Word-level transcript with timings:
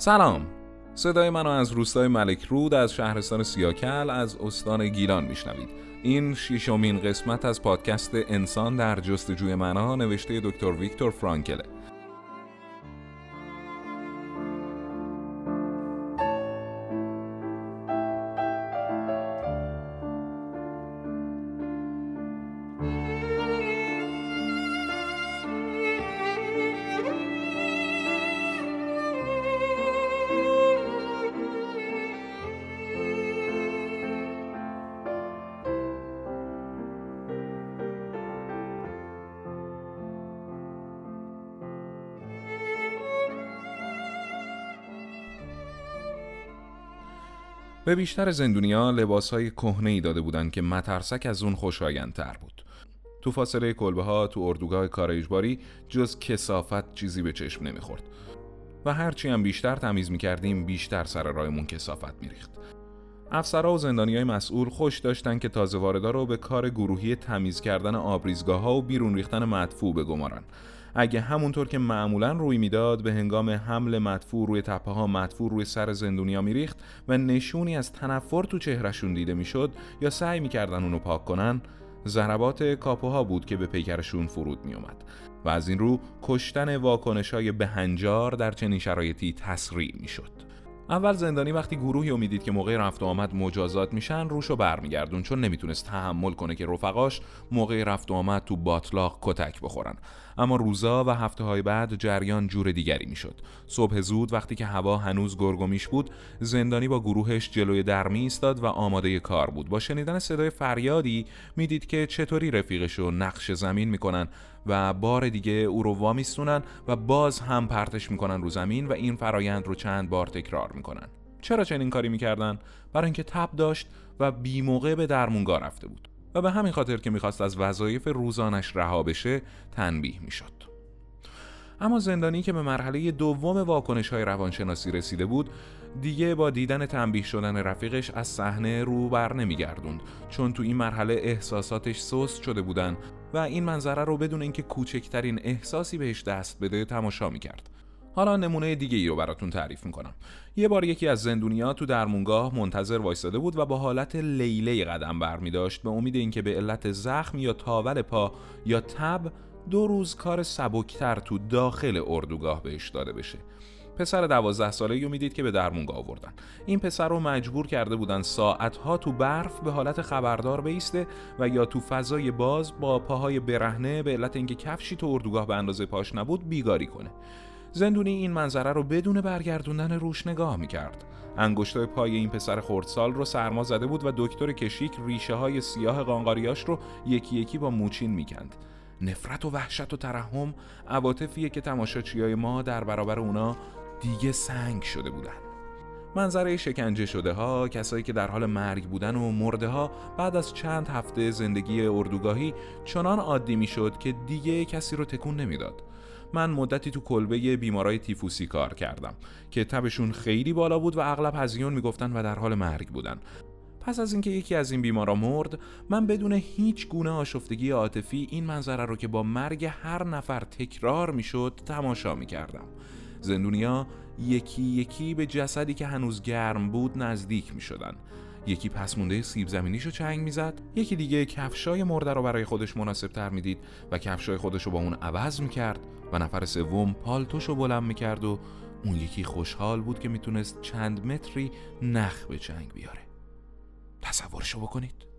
سلام. 0.00 0.46
صدای 0.94 1.30
منو 1.30 1.48
از 1.48 1.72
روستای 1.72 2.08
ملک 2.08 2.42
رود 2.42 2.74
از 2.74 2.92
شهرستان 2.92 3.42
سیاکل 3.42 4.10
از 4.10 4.36
استان 4.36 4.88
گیلان 4.88 5.24
میشنوید. 5.24 5.68
این 6.02 6.34
شیشمین 6.34 7.00
قسمت 7.00 7.44
از 7.44 7.62
پادکست 7.62 8.10
انسان 8.14 8.76
در 8.76 9.00
جستجوی 9.00 9.54
معنا 9.54 9.96
نوشته 9.96 10.40
دکتر 10.40 10.72
ویکتور 10.72 11.10
فرانکله. 11.10 11.64
به 47.84 47.94
بیشتر 47.94 48.30
زندونیا 48.30 48.90
لباسهای 48.90 49.50
کهنه 49.50 49.90
ای 49.90 50.00
داده 50.00 50.20
بودند 50.20 50.50
که 50.50 50.62
مترسک 50.62 51.26
از 51.26 51.42
اون 51.42 51.54
خوشایندتر 51.54 52.36
بود. 52.40 52.64
تو 53.22 53.30
فاصله 53.30 53.72
کلبه 53.72 54.02
ها 54.02 54.26
تو 54.26 54.40
اردوگاه 54.40 54.88
کار 54.88 55.10
اجباری 55.10 55.58
جز 55.88 56.18
کسافت 56.18 56.94
چیزی 56.94 57.22
به 57.22 57.32
چشم 57.32 57.66
نمی‌خورد 57.66 58.02
و 58.84 58.94
هرچی 58.94 59.28
هم 59.28 59.42
بیشتر 59.42 59.76
تمیز 59.76 60.10
می‌کردیم 60.10 60.66
بیشتر 60.66 61.04
سر 61.04 61.22
رایمون 61.22 61.66
کسافت 61.66 62.22
میریخت. 62.22 62.50
افسرها 63.32 63.74
و 63.74 63.78
زندانی 63.78 64.14
های 64.14 64.24
مسئول 64.24 64.68
خوش 64.68 64.98
داشتن 64.98 65.38
که 65.38 65.48
تازه 65.48 65.78
واردا 65.78 66.10
رو 66.10 66.26
به 66.26 66.36
کار 66.36 66.70
گروهی 66.70 67.16
تمیز 67.16 67.60
کردن 67.60 67.94
آبریزگاه 67.94 68.60
ها 68.60 68.74
و 68.74 68.82
بیرون 68.82 69.14
ریختن 69.14 69.44
مدفوع 69.44 69.94
بگمارن 69.94 70.42
اگه 70.94 71.20
همونطور 71.20 71.68
که 71.68 71.78
معمولا 71.78 72.32
روی 72.32 72.58
می‌داد 72.58 73.02
به 73.02 73.12
هنگام 73.12 73.50
حمل 73.50 73.98
مدفوع 73.98 74.48
روی 74.48 74.62
تپه 74.62 74.90
ها 74.90 75.06
مدفوع 75.06 75.50
روی 75.50 75.64
سر 75.64 75.92
زندونیا 75.92 76.42
میریخت 76.42 76.78
و 77.08 77.18
نشونی 77.18 77.76
از 77.76 77.92
تنفر 77.92 78.42
تو 78.42 78.58
چهرشون 78.58 79.14
دیده 79.14 79.34
می‌شد 79.34 79.70
یا 80.00 80.10
سعی 80.10 80.40
می‌کردن 80.40 80.82
اونو 80.82 80.98
پاک 80.98 81.24
کنن 81.24 81.60
ضربات 82.06 82.62
کاپوها 82.62 83.24
بود 83.24 83.44
که 83.44 83.56
به 83.56 83.66
پیکرشون 83.66 84.26
فرود 84.26 84.64
میومد 84.64 85.04
و 85.44 85.48
از 85.48 85.68
این 85.68 85.78
رو 85.78 86.00
کشتن 86.22 86.76
واکنش 86.76 87.34
های 87.34 87.52
بهنجار 87.52 88.32
در 88.32 88.50
چنین 88.50 88.78
شرایطی 88.78 89.32
تسریع 89.32 89.94
می‌شد. 90.00 90.49
اول 90.90 91.12
زندانی 91.12 91.52
وقتی 91.52 91.76
گروهی 91.76 92.16
می‌دید 92.16 92.42
که 92.42 92.52
موقع 92.52 92.76
رفت 92.76 93.02
و 93.02 93.06
آمد 93.06 93.34
مجازات 93.34 93.92
میشن 93.92 94.28
روشو 94.28 94.56
برمیگردون 94.56 95.22
چون 95.22 95.40
نمی‌تونست 95.40 95.86
تحمل 95.86 96.32
کنه 96.32 96.54
که 96.54 96.66
رفقاش 96.66 97.20
موقع 97.50 97.84
رفت 97.84 98.10
و 98.10 98.14
آمد 98.14 98.44
تو 98.44 98.56
باطلاق 98.56 99.18
کتک 99.22 99.60
بخورن. 99.60 99.94
اما 100.38 100.56
روزا 100.56 101.04
و 101.04 101.10
هفته 101.10 101.44
های 101.44 101.62
بعد 101.62 101.94
جریان 101.94 102.46
جور 102.46 102.72
دیگری 102.72 103.06
می‌شد. 103.06 103.34
صبح 103.66 104.00
زود 104.00 104.32
وقتی 104.32 104.54
که 104.54 104.66
هوا 104.66 104.96
هنوز 104.96 105.38
گرگومیش 105.38 105.88
بود 105.88 106.10
زندانی 106.40 106.88
با 106.88 107.00
گروهش 107.00 107.50
جلوی 107.50 107.82
در 107.82 108.08
می 108.08 108.20
ایستاد 108.20 108.62
و 108.62 108.66
آماده 108.66 109.20
کار 109.20 109.50
بود. 109.50 109.68
با 109.68 109.78
شنیدن 109.78 110.18
صدای 110.18 110.50
فریادی 110.50 111.26
می‌دید 111.56 111.86
که 111.86 112.06
چطوری 112.06 112.50
رفیقشو 112.50 113.10
نقش 113.10 113.52
زمین 113.52 113.88
می‌کنن. 113.88 114.28
و 114.66 114.94
بار 114.94 115.28
دیگه 115.28 115.52
او 115.52 115.82
رو 115.82 115.94
وامیستونن 115.94 116.62
و 116.88 116.96
باز 116.96 117.40
هم 117.40 117.68
پرتش 117.68 118.10
می‌کنن 118.10 118.42
رو 118.42 118.48
زمین 118.48 118.86
و 118.86 118.92
این 118.92 119.16
فرایند 119.16 119.66
رو 119.66 119.74
چند 119.74 120.10
بار 120.10 120.26
تکرار 120.26 120.72
می‌کنن 120.72 121.08
چرا 121.40 121.64
چنین 121.64 121.90
کاری 121.90 122.08
می‌کردن؟ 122.08 122.58
برای 122.92 123.04
اینکه 123.04 123.22
تب 123.22 123.50
داشت 123.56 123.88
و 124.20 124.32
بی 124.32 124.62
موقع 124.62 124.94
به 124.94 125.06
درمونگاه 125.06 125.60
رفته 125.60 125.88
بود 125.88 126.08
و 126.34 126.42
به 126.42 126.50
همین 126.50 126.72
خاطر 126.72 126.96
که 126.96 127.10
می‌خواست 127.10 127.40
از 127.40 127.56
وظایف 127.56 128.08
روزانش 128.08 128.76
رها 128.76 129.02
بشه 129.02 129.42
تنبیه 129.72 130.20
می‌شد 130.20 130.52
اما 131.80 131.98
زندانی 131.98 132.42
که 132.42 132.52
به 132.52 132.62
مرحله 132.62 133.10
دوم 133.10 133.56
واکنش 133.56 134.08
های 134.08 134.24
روانشناسی 134.24 134.90
رسیده 134.90 135.26
بود 135.26 135.50
دیگه 136.00 136.34
با 136.34 136.50
دیدن 136.50 136.86
تنبیه 136.86 137.22
شدن 137.22 137.56
رفیقش 137.56 138.10
از 138.10 138.28
صحنه 138.28 138.84
رو 138.84 139.08
بر 139.08 139.32
نمیگردوند 139.32 140.00
چون 140.28 140.52
تو 140.52 140.62
این 140.62 140.76
مرحله 140.76 141.14
احساساتش 141.14 142.00
سست 142.00 142.42
شده 142.42 142.62
بودن 142.62 142.96
و 143.34 143.38
این 143.38 143.64
منظره 143.64 144.04
رو 144.04 144.16
بدون 144.16 144.42
اینکه 144.42 144.62
کوچکترین 144.62 145.40
احساسی 145.42 145.98
بهش 145.98 146.22
دست 146.22 146.60
بده 146.60 146.84
تماشا 146.84 147.30
می‌کرد. 147.30 147.70
حالا 148.14 148.36
نمونه 148.36 148.74
دیگه 148.74 148.98
ای 148.98 149.08
رو 149.08 149.16
براتون 149.16 149.50
تعریف 149.50 149.86
می‌کنم. 149.86 150.14
یه 150.56 150.68
بار 150.68 150.84
یکی 150.84 151.08
از 151.08 151.22
زندونیا 151.22 151.72
تو 151.72 151.86
درمونگاه 151.86 152.54
منتظر 152.54 152.98
وایستاده 152.98 153.38
بود 153.38 153.58
و 153.58 153.66
با 153.66 153.76
حالت 153.76 154.16
لیله 154.16 154.84
قدم 154.84 155.18
برمی 155.18 155.50
داشت 155.50 155.82
به 155.82 155.90
امید 155.90 156.16
اینکه 156.16 156.42
به 156.42 156.56
علت 156.56 156.92
زخم 156.92 157.38
یا 157.38 157.52
تاول 157.52 158.02
پا 158.02 158.32
یا 158.66 158.80
تب 158.80 159.32
دو 159.70 159.86
روز 159.86 160.14
کار 160.14 160.42
سبکتر 160.42 161.14
تو 161.14 161.38
داخل 161.38 162.02
اردوگاه 162.06 162.62
بهش 162.62 162.88
داده 162.88 163.12
بشه. 163.12 163.38
پسر 164.00 164.26
دوازده 164.26 164.70
ساله 164.70 165.02
رو 165.02 165.08
می‌دید 165.08 165.32
که 165.32 165.42
به 165.42 165.50
درمونگاه 165.50 165.96
آوردن. 165.96 166.32
این 166.66 166.78
پسر 166.78 167.08
رو 167.08 167.20
مجبور 167.20 167.66
کرده 167.66 167.96
بودن 167.96 168.22
ساعتها 168.22 168.96
تو 168.96 169.12
برف 169.12 169.60
به 169.60 169.70
حالت 169.70 170.02
خبردار 170.02 170.60
بیسته 170.60 171.06
و 171.38 171.48
یا 171.48 171.64
تو 171.64 171.80
فضای 171.80 172.30
باز 172.30 172.72
با 172.80 172.98
پاهای 172.98 173.40
برهنه 173.40 174.02
به 174.02 174.12
علت 174.12 174.36
اینکه 174.36 174.54
کفشی 174.54 174.96
تو 174.96 175.06
اردوگاه 175.06 175.46
به 175.46 175.54
اندازه 175.54 175.86
پاش 175.86 176.14
نبود 176.14 176.48
بیگاری 176.48 176.86
کنه. 176.86 177.10
زندونی 177.72 178.10
این 178.10 178.32
منظره 178.32 178.72
رو 178.72 178.82
بدون 178.82 179.20
برگردوندن 179.20 179.92
روش 179.92 180.26
نگاه 180.26 180.56
می‌کرد. 180.56 181.04
انگشتای 181.38 181.86
پای 181.86 182.16
این 182.16 182.28
پسر 182.28 182.60
خردسال 182.60 183.12
رو 183.14 183.24
سرما 183.24 183.62
زده 183.62 183.86
بود 183.86 184.04
و 184.04 184.12
دکتر 184.16 184.52
کشیک 184.52 184.92
ریشه 185.06 185.34
های 185.34 185.60
سیاه 185.60 186.02
قانقاریاش 186.02 186.64
رو 186.64 186.78
یکی 187.06 187.36
یکی 187.36 187.58
با 187.58 187.70
موچین 187.70 188.10
می‌کند. 188.10 188.54
نفرت 189.00 189.44
و 189.44 189.50
وحشت 189.50 189.92
و 189.92 189.96
ترحم 189.96 190.54
عواطفیه 190.88 191.48
که 191.48 191.60
تماشاچیای 191.60 192.34
ما 192.34 192.62
در 192.62 192.84
برابر 192.84 193.18
اونا 193.18 193.56
دیگه 194.00 194.32
سنگ 194.32 194.82
شده 194.82 195.10
بودن. 195.10 195.32
منظره 196.16 196.56
شکنجه 196.56 197.06
شده 197.06 197.32
ها 197.32 197.68
کسایی 197.68 198.02
که 198.02 198.12
در 198.12 198.30
حال 198.30 198.46
مرگ 198.46 198.84
بودن 198.84 199.16
و 199.16 199.32
مرده 199.32 199.68
ها 199.68 199.90
بعد 200.18 200.36
از 200.36 200.54
چند 200.54 200.88
هفته 200.88 201.30
زندگی 201.30 201.86
اردوگاهی 201.86 202.54
چنان 202.84 203.18
عادی 203.18 203.56
می‌شد 203.56 203.98
که 203.98 204.14
دیگه 204.26 204.64
کسی 204.64 204.96
رو 204.96 205.04
تکون 205.04 205.36
نمی‌داد. 205.36 205.82
من 206.34 206.50
مدتی 206.50 206.90
تو 206.90 207.00
کلبه 207.00 207.56
بیمارای 207.56 207.98
تیفوسی 207.98 208.46
کار 208.46 208.74
کردم 208.74 209.14
که 209.50 209.64
تبشون 209.64 210.12
خیلی 210.12 210.52
بالا 210.52 210.78
بود 210.78 210.96
و 210.96 211.00
اغلب 211.00 211.34
هزیون 211.36 211.72
می‌گفتن 211.72 212.12
و 212.12 212.22
در 212.22 212.38
حال 212.38 212.54
مرگ 212.54 212.88
بودن. 212.88 213.16
پس 213.80 214.00
از 214.00 214.12
اینکه 214.12 214.30
یکی 214.30 214.54
از 214.54 214.70
این 214.70 214.82
بیمارا 214.82 215.14
مرد 215.14 215.58
من 215.90 216.06
بدون 216.06 216.32
هیچ 216.32 216.88
گونه 216.88 217.10
آشفتگی 217.10 217.70
عاطفی 217.70 218.28
این 218.30 218.44
منظره 218.44 218.84
رو 218.84 218.96
که 218.96 219.08
با 219.08 219.22
مرگ 219.22 219.64
هر 219.64 220.04
نفر 220.04 220.40
تکرار 220.40 221.10
می‌شد 221.10 221.60
تماشا 221.66 222.14
می‌کردم. 222.14 222.64
زندونیا 223.20 223.86
یکی 224.18 224.62
یکی 224.62 225.14
به 225.14 225.26
جسدی 225.26 225.74
که 225.74 225.86
هنوز 225.86 226.22
گرم 226.22 226.70
بود 226.70 227.02
نزدیک 227.02 227.54
می 227.54 227.60
شدن. 227.60 227.96
یکی 228.46 228.68
پس 228.68 228.98
مونده 228.98 229.22
سیب 229.22 229.48
زمینیشو 229.48 229.90
چنگ 229.90 230.20
می‌زد 230.20 230.60
یکی 230.74 230.96
دیگه 230.96 231.24
کفشای 231.24 231.84
مرده 231.84 232.12
رو 232.12 232.22
برای 232.22 232.44
خودش 232.44 232.76
مناسب 232.76 233.08
تر 233.08 233.28
می‌دید 233.28 233.58
و 233.90 233.98
کفشای 233.98 234.36
خودش 234.36 234.62
رو 234.62 234.72
با 234.72 234.78
اون 234.78 234.94
عوض 234.94 235.40
می‌کرد 235.40 235.80
و 236.12 236.18
نفر 236.18 236.44
سوم 236.44 236.92
پالتوشو 236.92 237.54
بلند 237.54 237.82
می‌کرد 237.82 238.24
و 238.24 238.38
اون 238.84 238.96
یکی 238.96 239.24
خوشحال 239.24 239.80
بود 239.80 239.98
که 239.98 240.08
می‌تونست 240.08 240.62
چند 240.62 241.06
متری 241.06 241.50
نخ 241.82 242.26
به 242.26 242.38
چنگ 242.38 242.72
بیاره 242.74 243.00
تصورشو 244.02 244.60
بکنید 244.60 245.09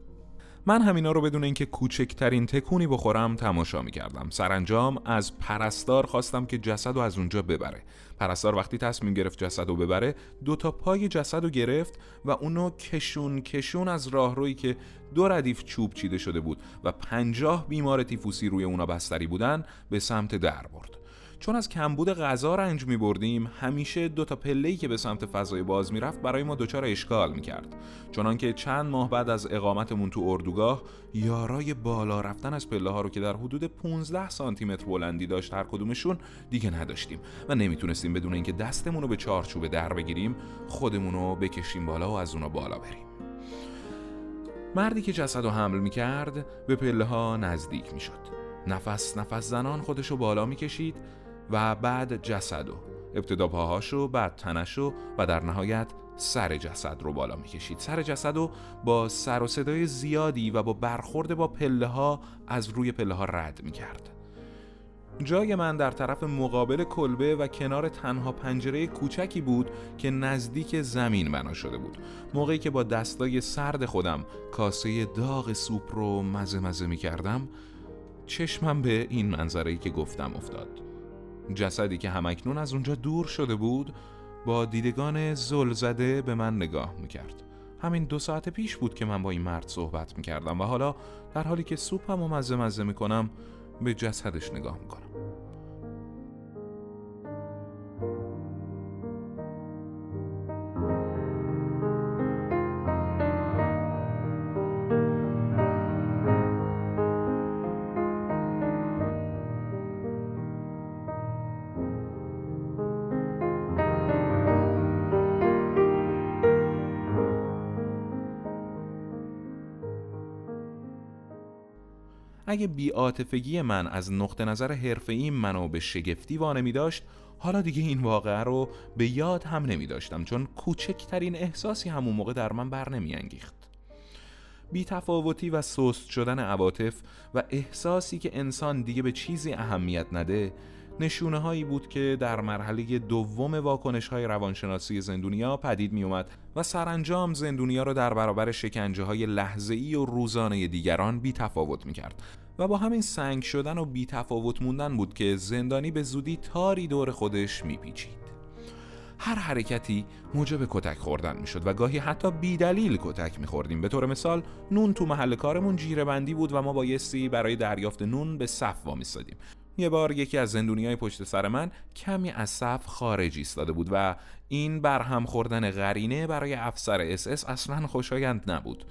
من 0.65 0.81
همینا 0.81 1.11
رو 1.11 1.21
بدون 1.21 1.43
اینکه 1.43 1.65
کوچکترین 1.65 2.45
تکونی 2.45 2.87
بخورم 2.87 3.35
تماشا 3.35 3.81
می‌کردم. 3.81 4.29
سرانجام 4.29 5.01
از 5.05 5.37
پرستار 5.37 6.05
خواستم 6.05 6.45
که 6.45 6.57
جسد 6.57 6.95
رو 6.95 7.01
از 7.01 7.17
اونجا 7.17 7.41
ببره. 7.41 7.83
پرستار 8.19 8.55
وقتی 8.55 8.77
تصمیم 8.77 9.13
گرفت 9.13 9.43
جسد 9.43 9.67
رو 9.67 9.75
ببره 9.75 10.15
دو 10.45 10.55
تا 10.55 10.71
پای 10.71 11.07
جسد 11.07 11.43
رو 11.43 11.49
گرفت 11.49 11.99
و 12.25 12.31
اونو 12.31 12.69
کشون 12.69 13.41
کشون 13.41 13.87
از 13.87 14.07
راهرویی 14.07 14.53
که 14.53 14.77
دو 15.15 15.27
ردیف 15.27 15.63
چوب 15.63 15.93
چیده 15.93 16.17
شده 16.17 16.39
بود 16.39 16.57
و 16.83 16.91
پنجاه 16.91 17.67
بیمار 17.67 18.03
تیفوسی 18.03 18.49
روی 18.49 18.63
اونا 18.63 18.85
بستری 18.85 19.27
بودن 19.27 19.63
به 19.89 19.99
سمت 19.99 20.35
در 20.35 20.65
برد. 20.73 21.00
چون 21.41 21.55
از 21.55 21.69
کمبود 21.69 22.13
غذا 22.13 22.55
رنج 22.55 22.87
می 22.87 22.97
بردیم 22.97 23.51
همیشه 23.59 24.07
دو 24.07 24.25
تا 24.25 24.35
پله‌ای 24.35 24.77
که 24.77 24.87
به 24.87 24.97
سمت 24.97 25.25
فضای 25.25 25.63
باز 25.63 25.93
می‌رفت 25.93 26.21
برای 26.21 26.43
ما 26.43 26.55
دچار 26.55 26.85
اشکال 26.85 27.33
می‌کرد. 27.33 27.75
چنانکه 28.11 28.53
چند 28.53 28.85
ماه 28.91 29.09
بعد 29.09 29.29
از 29.29 29.47
اقامتمون 29.51 30.09
تو 30.09 30.21
اردوگاه 30.21 30.81
یارای 31.13 31.73
بالا 31.73 32.21
رفتن 32.21 32.53
از 32.53 32.69
پله 32.69 32.89
ها 32.89 33.01
رو 33.01 33.09
که 33.09 33.19
در 33.19 33.35
حدود 33.35 33.63
15 33.63 34.29
سانتی 34.29 34.65
متر 34.65 34.85
بلندی 34.85 35.27
داشت 35.27 35.53
هر 35.53 35.63
کدومشون 35.63 36.17
دیگه 36.49 36.69
نداشتیم 36.69 37.19
و 37.49 37.55
نمی‌تونستیم 37.55 38.13
بدون 38.13 38.33
اینکه 38.33 38.51
دستمون 38.51 39.01
رو 39.01 39.07
به 39.07 39.17
چارچوب 39.17 39.67
در 39.67 39.93
بگیریم 39.93 40.35
خودمون 40.67 41.13
رو 41.13 41.35
بکشیم 41.35 41.85
بالا 41.85 42.11
و 42.11 42.13
از 42.13 42.33
اونا 42.33 42.49
بالا 42.49 42.79
بریم. 42.79 43.05
مردی 44.75 45.01
که 45.01 45.13
جسد 45.13 45.43
رو 45.43 45.49
حمل 45.49 45.79
می‌کرد 45.79 46.65
به 46.67 46.75
پله 46.75 47.03
ها 47.03 47.37
نزدیک 47.37 47.93
می‌شد. 47.93 48.41
نفس 48.67 49.17
نفس 49.17 49.49
زنان 49.49 49.81
خودشو 49.81 50.17
بالا 50.17 50.45
می‌کشید 50.45 50.95
و 51.51 51.75
بعد 51.75 52.21
جسدو 52.23 52.73
ابتدا 53.15 53.47
پاهاشو 53.47 54.07
بعد 54.07 54.35
تنشو 54.35 54.93
و 55.17 55.25
در 55.25 55.43
نهایت 55.43 55.87
سر 56.15 56.57
جسد 56.57 56.97
رو 57.01 57.13
بالا 57.13 57.35
می‌کشید. 57.35 57.79
سر 57.79 58.03
جسد 58.03 58.35
رو 58.35 58.51
با 58.85 59.09
سر 59.09 59.43
و 59.43 59.47
صدای 59.47 59.85
زیادی 59.85 60.51
و 60.51 60.63
با 60.63 60.73
برخورد 60.73 61.35
با 61.35 61.47
پله 61.47 61.87
ها 61.87 62.19
از 62.47 62.69
روی 62.69 62.91
پله 62.91 63.13
ها 63.13 63.25
رد 63.25 63.61
می‌کرد. 63.63 64.09
جای 65.23 65.55
من 65.55 65.77
در 65.77 65.91
طرف 65.91 66.23
مقابل 66.23 66.83
کلبه 66.83 67.35
و 67.35 67.47
کنار 67.47 67.89
تنها 67.89 68.31
پنجره 68.31 68.87
کوچکی 68.87 69.41
بود 69.41 69.69
که 69.97 70.11
نزدیک 70.11 70.81
زمین 70.81 71.31
بنا 71.31 71.53
شده 71.53 71.77
بود. 71.77 71.97
موقعی 72.33 72.57
که 72.57 72.69
با 72.69 72.83
دستای 72.83 73.41
سرد 73.41 73.85
خودم 73.85 74.25
کاسه 74.51 75.05
داغ 75.05 75.53
سوپ 75.53 75.95
رو 75.95 76.21
مزه 76.21 76.59
مزه 76.59 76.87
می 76.87 76.97
کردم 76.97 77.49
چشمم 78.25 78.81
به 78.81 79.07
این 79.09 79.29
منظره 79.29 79.77
که 79.77 79.89
گفتم 79.89 80.31
افتاد. 80.35 80.90
جسدی 81.53 81.97
که 81.97 82.09
همکنون 82.09 82.57
از 82.57 82.73
اونجا 82.73 82.95
دور 82.95 83.25
شده 83.25 83.55
بود 83.55 83.93
با 84.45 84.65
دیدگان 84.65 85.33
زل 85.33 85.71
زده 85.71 86.21
به 86.21 86.35
من 86.35 86.55
نگاه 86.55 86.93
می‌کرد. 87.01 87.43
همین 87.79 88.03
دو 88.03 88.19
ساعت 88.19 88.49
پیش 88.49 88.77
بود 88.77 88.93
که 88.93 89.05
من 89.05 89.23
با 89.23 89.29
این 89.29 89.41
مرد 89.41 89.67
صحبت 89.67 90.17
می‌کردم 90.17 90.61
و 90.61 90.63
حالا 90.63 90.95
در 91.33 91.43
حالی 91.43 91.63
که 91.63 91.75
سوپم 91.75 92.21
و 92.21 92.27
مزه 92.27 92.55
مزه 92.55 92.83
می‌کنم 92.83 93.29
به 93.81 93.93
جسدش 93.93 94.53
نگاه 94.53 94.77
می‌کنم. 94.77 95.10
اگه 122.51 122.67
بیاتفگی 122.67 123.61
من 123.61 123.87
از 123.87 124.11
نقطه 124.11 124.45
نظر 124.45 124.71
حرفه‌ای 124.71 125.29
منو 125.29 125.67
به 125.67 125.79
شگفتی 125.79 126.37
وانه 126.37 126.71
داشت 126.71 127.03
حالا 127.37 127.61
دیگه 127.61 127.81
این 127.81 128.01
واقعه 128.01 128.43
رو 128.43 128.69
به 128.97 129.07
یاد 129.07 129.43
هم 129.43 129.65
نمی 129.65 129.87
داشتم 129.87 130.23
چون 130.23 130.45
کوچکترین 130.45 131.35
احساسی 131.35 131.89
همون 131.89 132.15
موقع 132.15 132.33
در 132.33 132.53
من 132.53 132.69
بر 132.69 132.89
نمی 132.89 133.15
انگیخت 133.15 133.53
بی 134.71 134.85
تفاوتی 134.85 135.49
و 135.49 135.61
سست 135.61 136.09
شدن 136.09 136.39
عواطف 136.39 137.01
و 137.33 137.43
احساسی 137.49 138.19
که 138.19 138.37
انسان 138.39 138.81
دیگه 138.81 139.01
به 139.01 139.11
چیزی 139.11 139.53
اهمیت 139.53 140.05
نده 140.11 140.53
نشونه 140.99 141.39
هایی 141.39 141.63
بود 141.63 141.89
که 141.89 142.17
در 142.19 142.41
مرحله 142.41 142.99
دوم 142.99 143.53
واکنش 143.53 144.07
های 144.07 144.25
روانشناسی 144.25 145.01
زندونیا 145.01 145.57
پدید 145.57 145.93
می 145.93 146.03
اومد 146.03 146.31
و 146.55 146.63
سرانجام 146.63 147.33
زندونیا 147.33 147.83
رو 147.83 147.93
در 147.93 148.13
برابر 148.13 148.51
شکنجه 148.51 149.03
های 149.03 149.25
لحظه 149.25 149.73
ای 149.73 149.95
و 149.95 150.05
روزانه 150.05 150.67
دیگران 150.67 151.19
بی 151.19 151.33
تفاوت 151.33 151.85
می 151.85 151.93
کرد 151.93 152.23
و 152.59 152.67
با 152.67 152.77
همین 152.77 153.01
سنگ 153.01 153.43
شدن 153.43 153.77
و 153.77 153.85
بی 153.85 154.05
تفاوت 154.05 154.61
موندن 154.61 154.97
بود 154.97 155.13
که 155.13 155.35
زندانی 155.35 155.91
به 155.91 156.03
زودی 156.03 156.37
تاری 156.37 156.87
دور 156.87 157.11
خودش 157.11 157.65
میپیچید. 157.65 158.21
هر 159.17 159.35
حرکتی 159.35 160.05
موجب 160.33 160.59
کتک 160.69 160.97
خوردن 160.97 161.37
می‌شد 161.37 161.67
و 161.67 161.73
گاهی 161.73 161.97
حتی 161.97 162.31
بی 162.31 162.57
دلیل 162.57 162.97
کتک 163.01 163.39
میخوردیم. 163.39 163.81
به 163.81 163.87
طور 163.87 164.05
مثال 164.05 164.43
نون 164.71 164.93
تو 164.93 165.05
محل 165.05 165.35
کارمون 165.35 165.75
جیره 165.75 166.03
بندی 166.03 166.33
بود 166.33 166.53
و 166.53 166.61
ما 166.61 166.73
بایستی 166.73 167.29
برای 167.29 167.55
دریافت 167.55 168.01
نون 168.01 168.37
به 168.37 168.45
صف 168.47 168.75
وامیستادیم. 168.85 169.35
یه 169.77 169.89
بار 169.89 170.11
یکی 170.11 170.37
از 170.37 170.55
های 170.55 170.95
پشت 170.95 171.23
سر 171.23 171.47
من 171.47 171.71
کمی 171.95 172.29
از 172.31 172.49
صف 172.49 172.85
خارج 172.85 173.37
ایستاده 173.37 173.71
بود 173.71 173.89
و 173.91 174.15
این 174.47 174.81
برهم 174.81 175.25
خوردن 175.25 175.71
قرینه 175.71 176.27
برای 176.27 176.53
افسر 176.53 177.01
اس 177.01 177.27
اس 177.27 177.45
اصلا 177.45 177.87
خوشایند 177.87 178.51
نبود. 178.51 178.85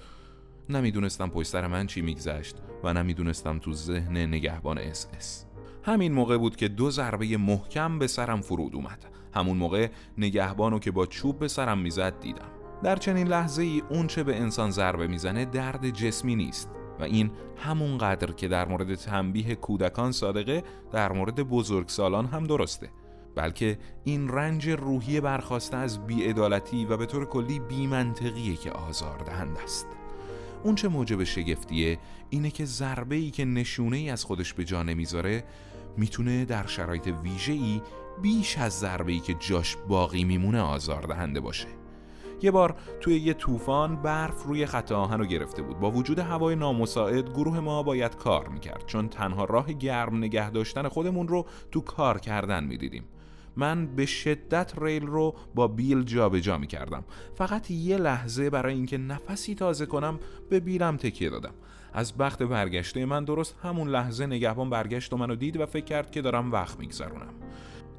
نمی‌دونستم 0.68 1.28
پشت 1.28 1.48
سر 1.48 1.66
من 1.66 1.86
چی 1.86 2.02
میگذشت 2.02 2.56
و 2.84 2.94
نمی‌دونستم 2.94 3.58
تو 3.58 3.72
ذهن 3.72 4.16
نگهبان 4.16 4.78
اس 4.78 5.06
اس. 5.16 5.46
همین 5.82 6.12
موقع 6.12 6.38
بود 6.38 6.56
که 6.56 6.68
دو 6.68 6.90
ضربه 6.90 7.36
محکم 7.36 7.98
به 7.98 8.06
سرم 8.06 8.40
فرود 8.40 8.74
اومد. 8.74 9.06
همون 9.34 9.56
موقع 9.56 9.88
نگهبانو 10.18 10.78
که 10.78 10.90
با 10.90 11.06
چوب 11.06 11.38
به 11.38 11.48
سرم 11.48 11.78
می‌زد 11.78 12.20
دیدم. 12.20 12.50
در 12.82 12.96
چنین 12.96 13.28
لحظه 13.28 13.62
ای 13.62 13.82
اون 13.90 14.06
چه 14.06 14.24
به 14.24 14.40
انسان 14.40 14.70
ضربه 14.70 15.06
می‌زنه 15.06 15.44
درد 15.44 15.90
جسمی 15.90 16.36
نیست. 16.36 16.70
و 17.00 17.04
این 17.04 17.30
همون 17.56 17.98
قدر 17.98 18.32
که 18.32 18.48
در 18.48 18.68
مورد 18.68 18.94
تنبیه 18.94 19.54
کودکان 19.54 20.12
صادقه 20.12 20.62
در 20.92 21.12
مورد 21.12 21.42
بزرگسالان 21.42 22.26
هم 22.26 22.44
درسته. 22.44 22.90
بلکه 23.34 23.78
این 24.04 24.28
رنج 24.28 24.68
روحی 24.68 25.20
برخاسته 25.20 25.76
از 25.76 26.06
بیعدالتی 26.06 26.84
و 26.84 26.96
به 26.96 27.06
طور 27.06 27.24
کلی 27.24 27.58
بیمنطقیه 27.58 28.56
که 28.56 28.70
آزار 28.70 29.18
دهنده 29.18 29.58
است. 29.64 29.86
اون 30.62 30.74
چه 30.74 30.88
موجب 30.88 31.24
شگفتیه 31.24 31.98
اینه 32.30 32.50
که 32.50 32.64
ضربه 32.64 33.16
ای 33.16 33.30
که 33.30 33.44
نشونه 33.44 33.96
ای 33.96 34.10
از 34.10 34.24
خودش 34.24 34.54
به 34.54 34.64
جا 34.64 34.82
نمی‌ذاره 34.82 35.44
می‌تونه 35.96 36.44
در 36.44 36.66
شرایط 36.66 37.06
ویژه 37.22 37.52
ای 37.52 37.82
بیش 38.22 38.58
از 38.58 38.78
ضربه 38.78 39.12
ای 39.12 39.20
که 39.20 39.34
جاش 39.34 39.76
باقی 39.88 40.24
میمونه 40.24 40.60
آزار 40.60 41.02
دهنده 41.02 41.40
باشه. 41.40 41.79
یه 42.44 42.50
بار 42.50 42.76
توی 43.00 43.16
یه 43.16 43.34
طوفان 43.34 44.02
برف 44.02 44.42
روی 44.42 44.66
خط 44.66 44.92
آهن 44.92 45.18
رو 45.18 45.24
گرفته 45.26 45.62
بود. 45.62 45.80
با 45.80 45.90
وجود 45.90 46.18
هوای 46.18 46.56
نامساعد 46.56 47.30
گروه 47.30 47.60
ما 47.60 47.82
باید 47.82 48.16
کار 48.16 48.48
می‌کرد 48.48 48.86
چون 48.86 49.08
تنها 49.08 49.44
راه 49.44 49.72
گرم 49.72 50.16
نگه 50.16 50.50
داشتن 50.50 50.88
خودمون 50.88 51.28
رو 51.28 51.46
تو 51.70 51.80
کار 51.80 52.18
کردن 52.18 52.64
می‌دیدیم. 52.64 53.04
من 53.56 53.86
به 53.86 54.06
شدت 54.06 54.72
ریل 54.78 55.06
رو 55.06 55.34
با 55.54 55.68
بیل 55.68 56.02
جابجا 56.02 56.40
جا 56.40 56.58
می 56.58 56.66
کردم 56.66 57.04
فقط 57.34 57.70
یه 57.70 57.96
لحظه 57.96 58.50
برای 58.50 58.74
اینکه 58.74 58.98
نفسی 58.98 59.54
تازه 59.54 59.86
کنم 59.86 60.18
به 60.50 60.60
بیلم 60.60 60.96
تکیه 60.96 61.30
دادم. 61.30 61.54
از 61.92 62.16
بخت 62.16 62.42
برگشته 62.42 63.04
من 63.04 63.24
درست 63.24 63.56
همون 63.62 63.88
لحظه 63.88 64.26
نگهبان 64.26 64.70
برگشت 64.70 65.12
و 65.12 65.16
منو 65.16 65.34
دید 65.34 65.60
و 65.60 65.66
فکر 65.66 65.84
کرد 65.84 66.10
که 66.10 66.22
دارم 66.22 66.52
وقت 66.52 66.78
میگذرونم. 66.78 67.34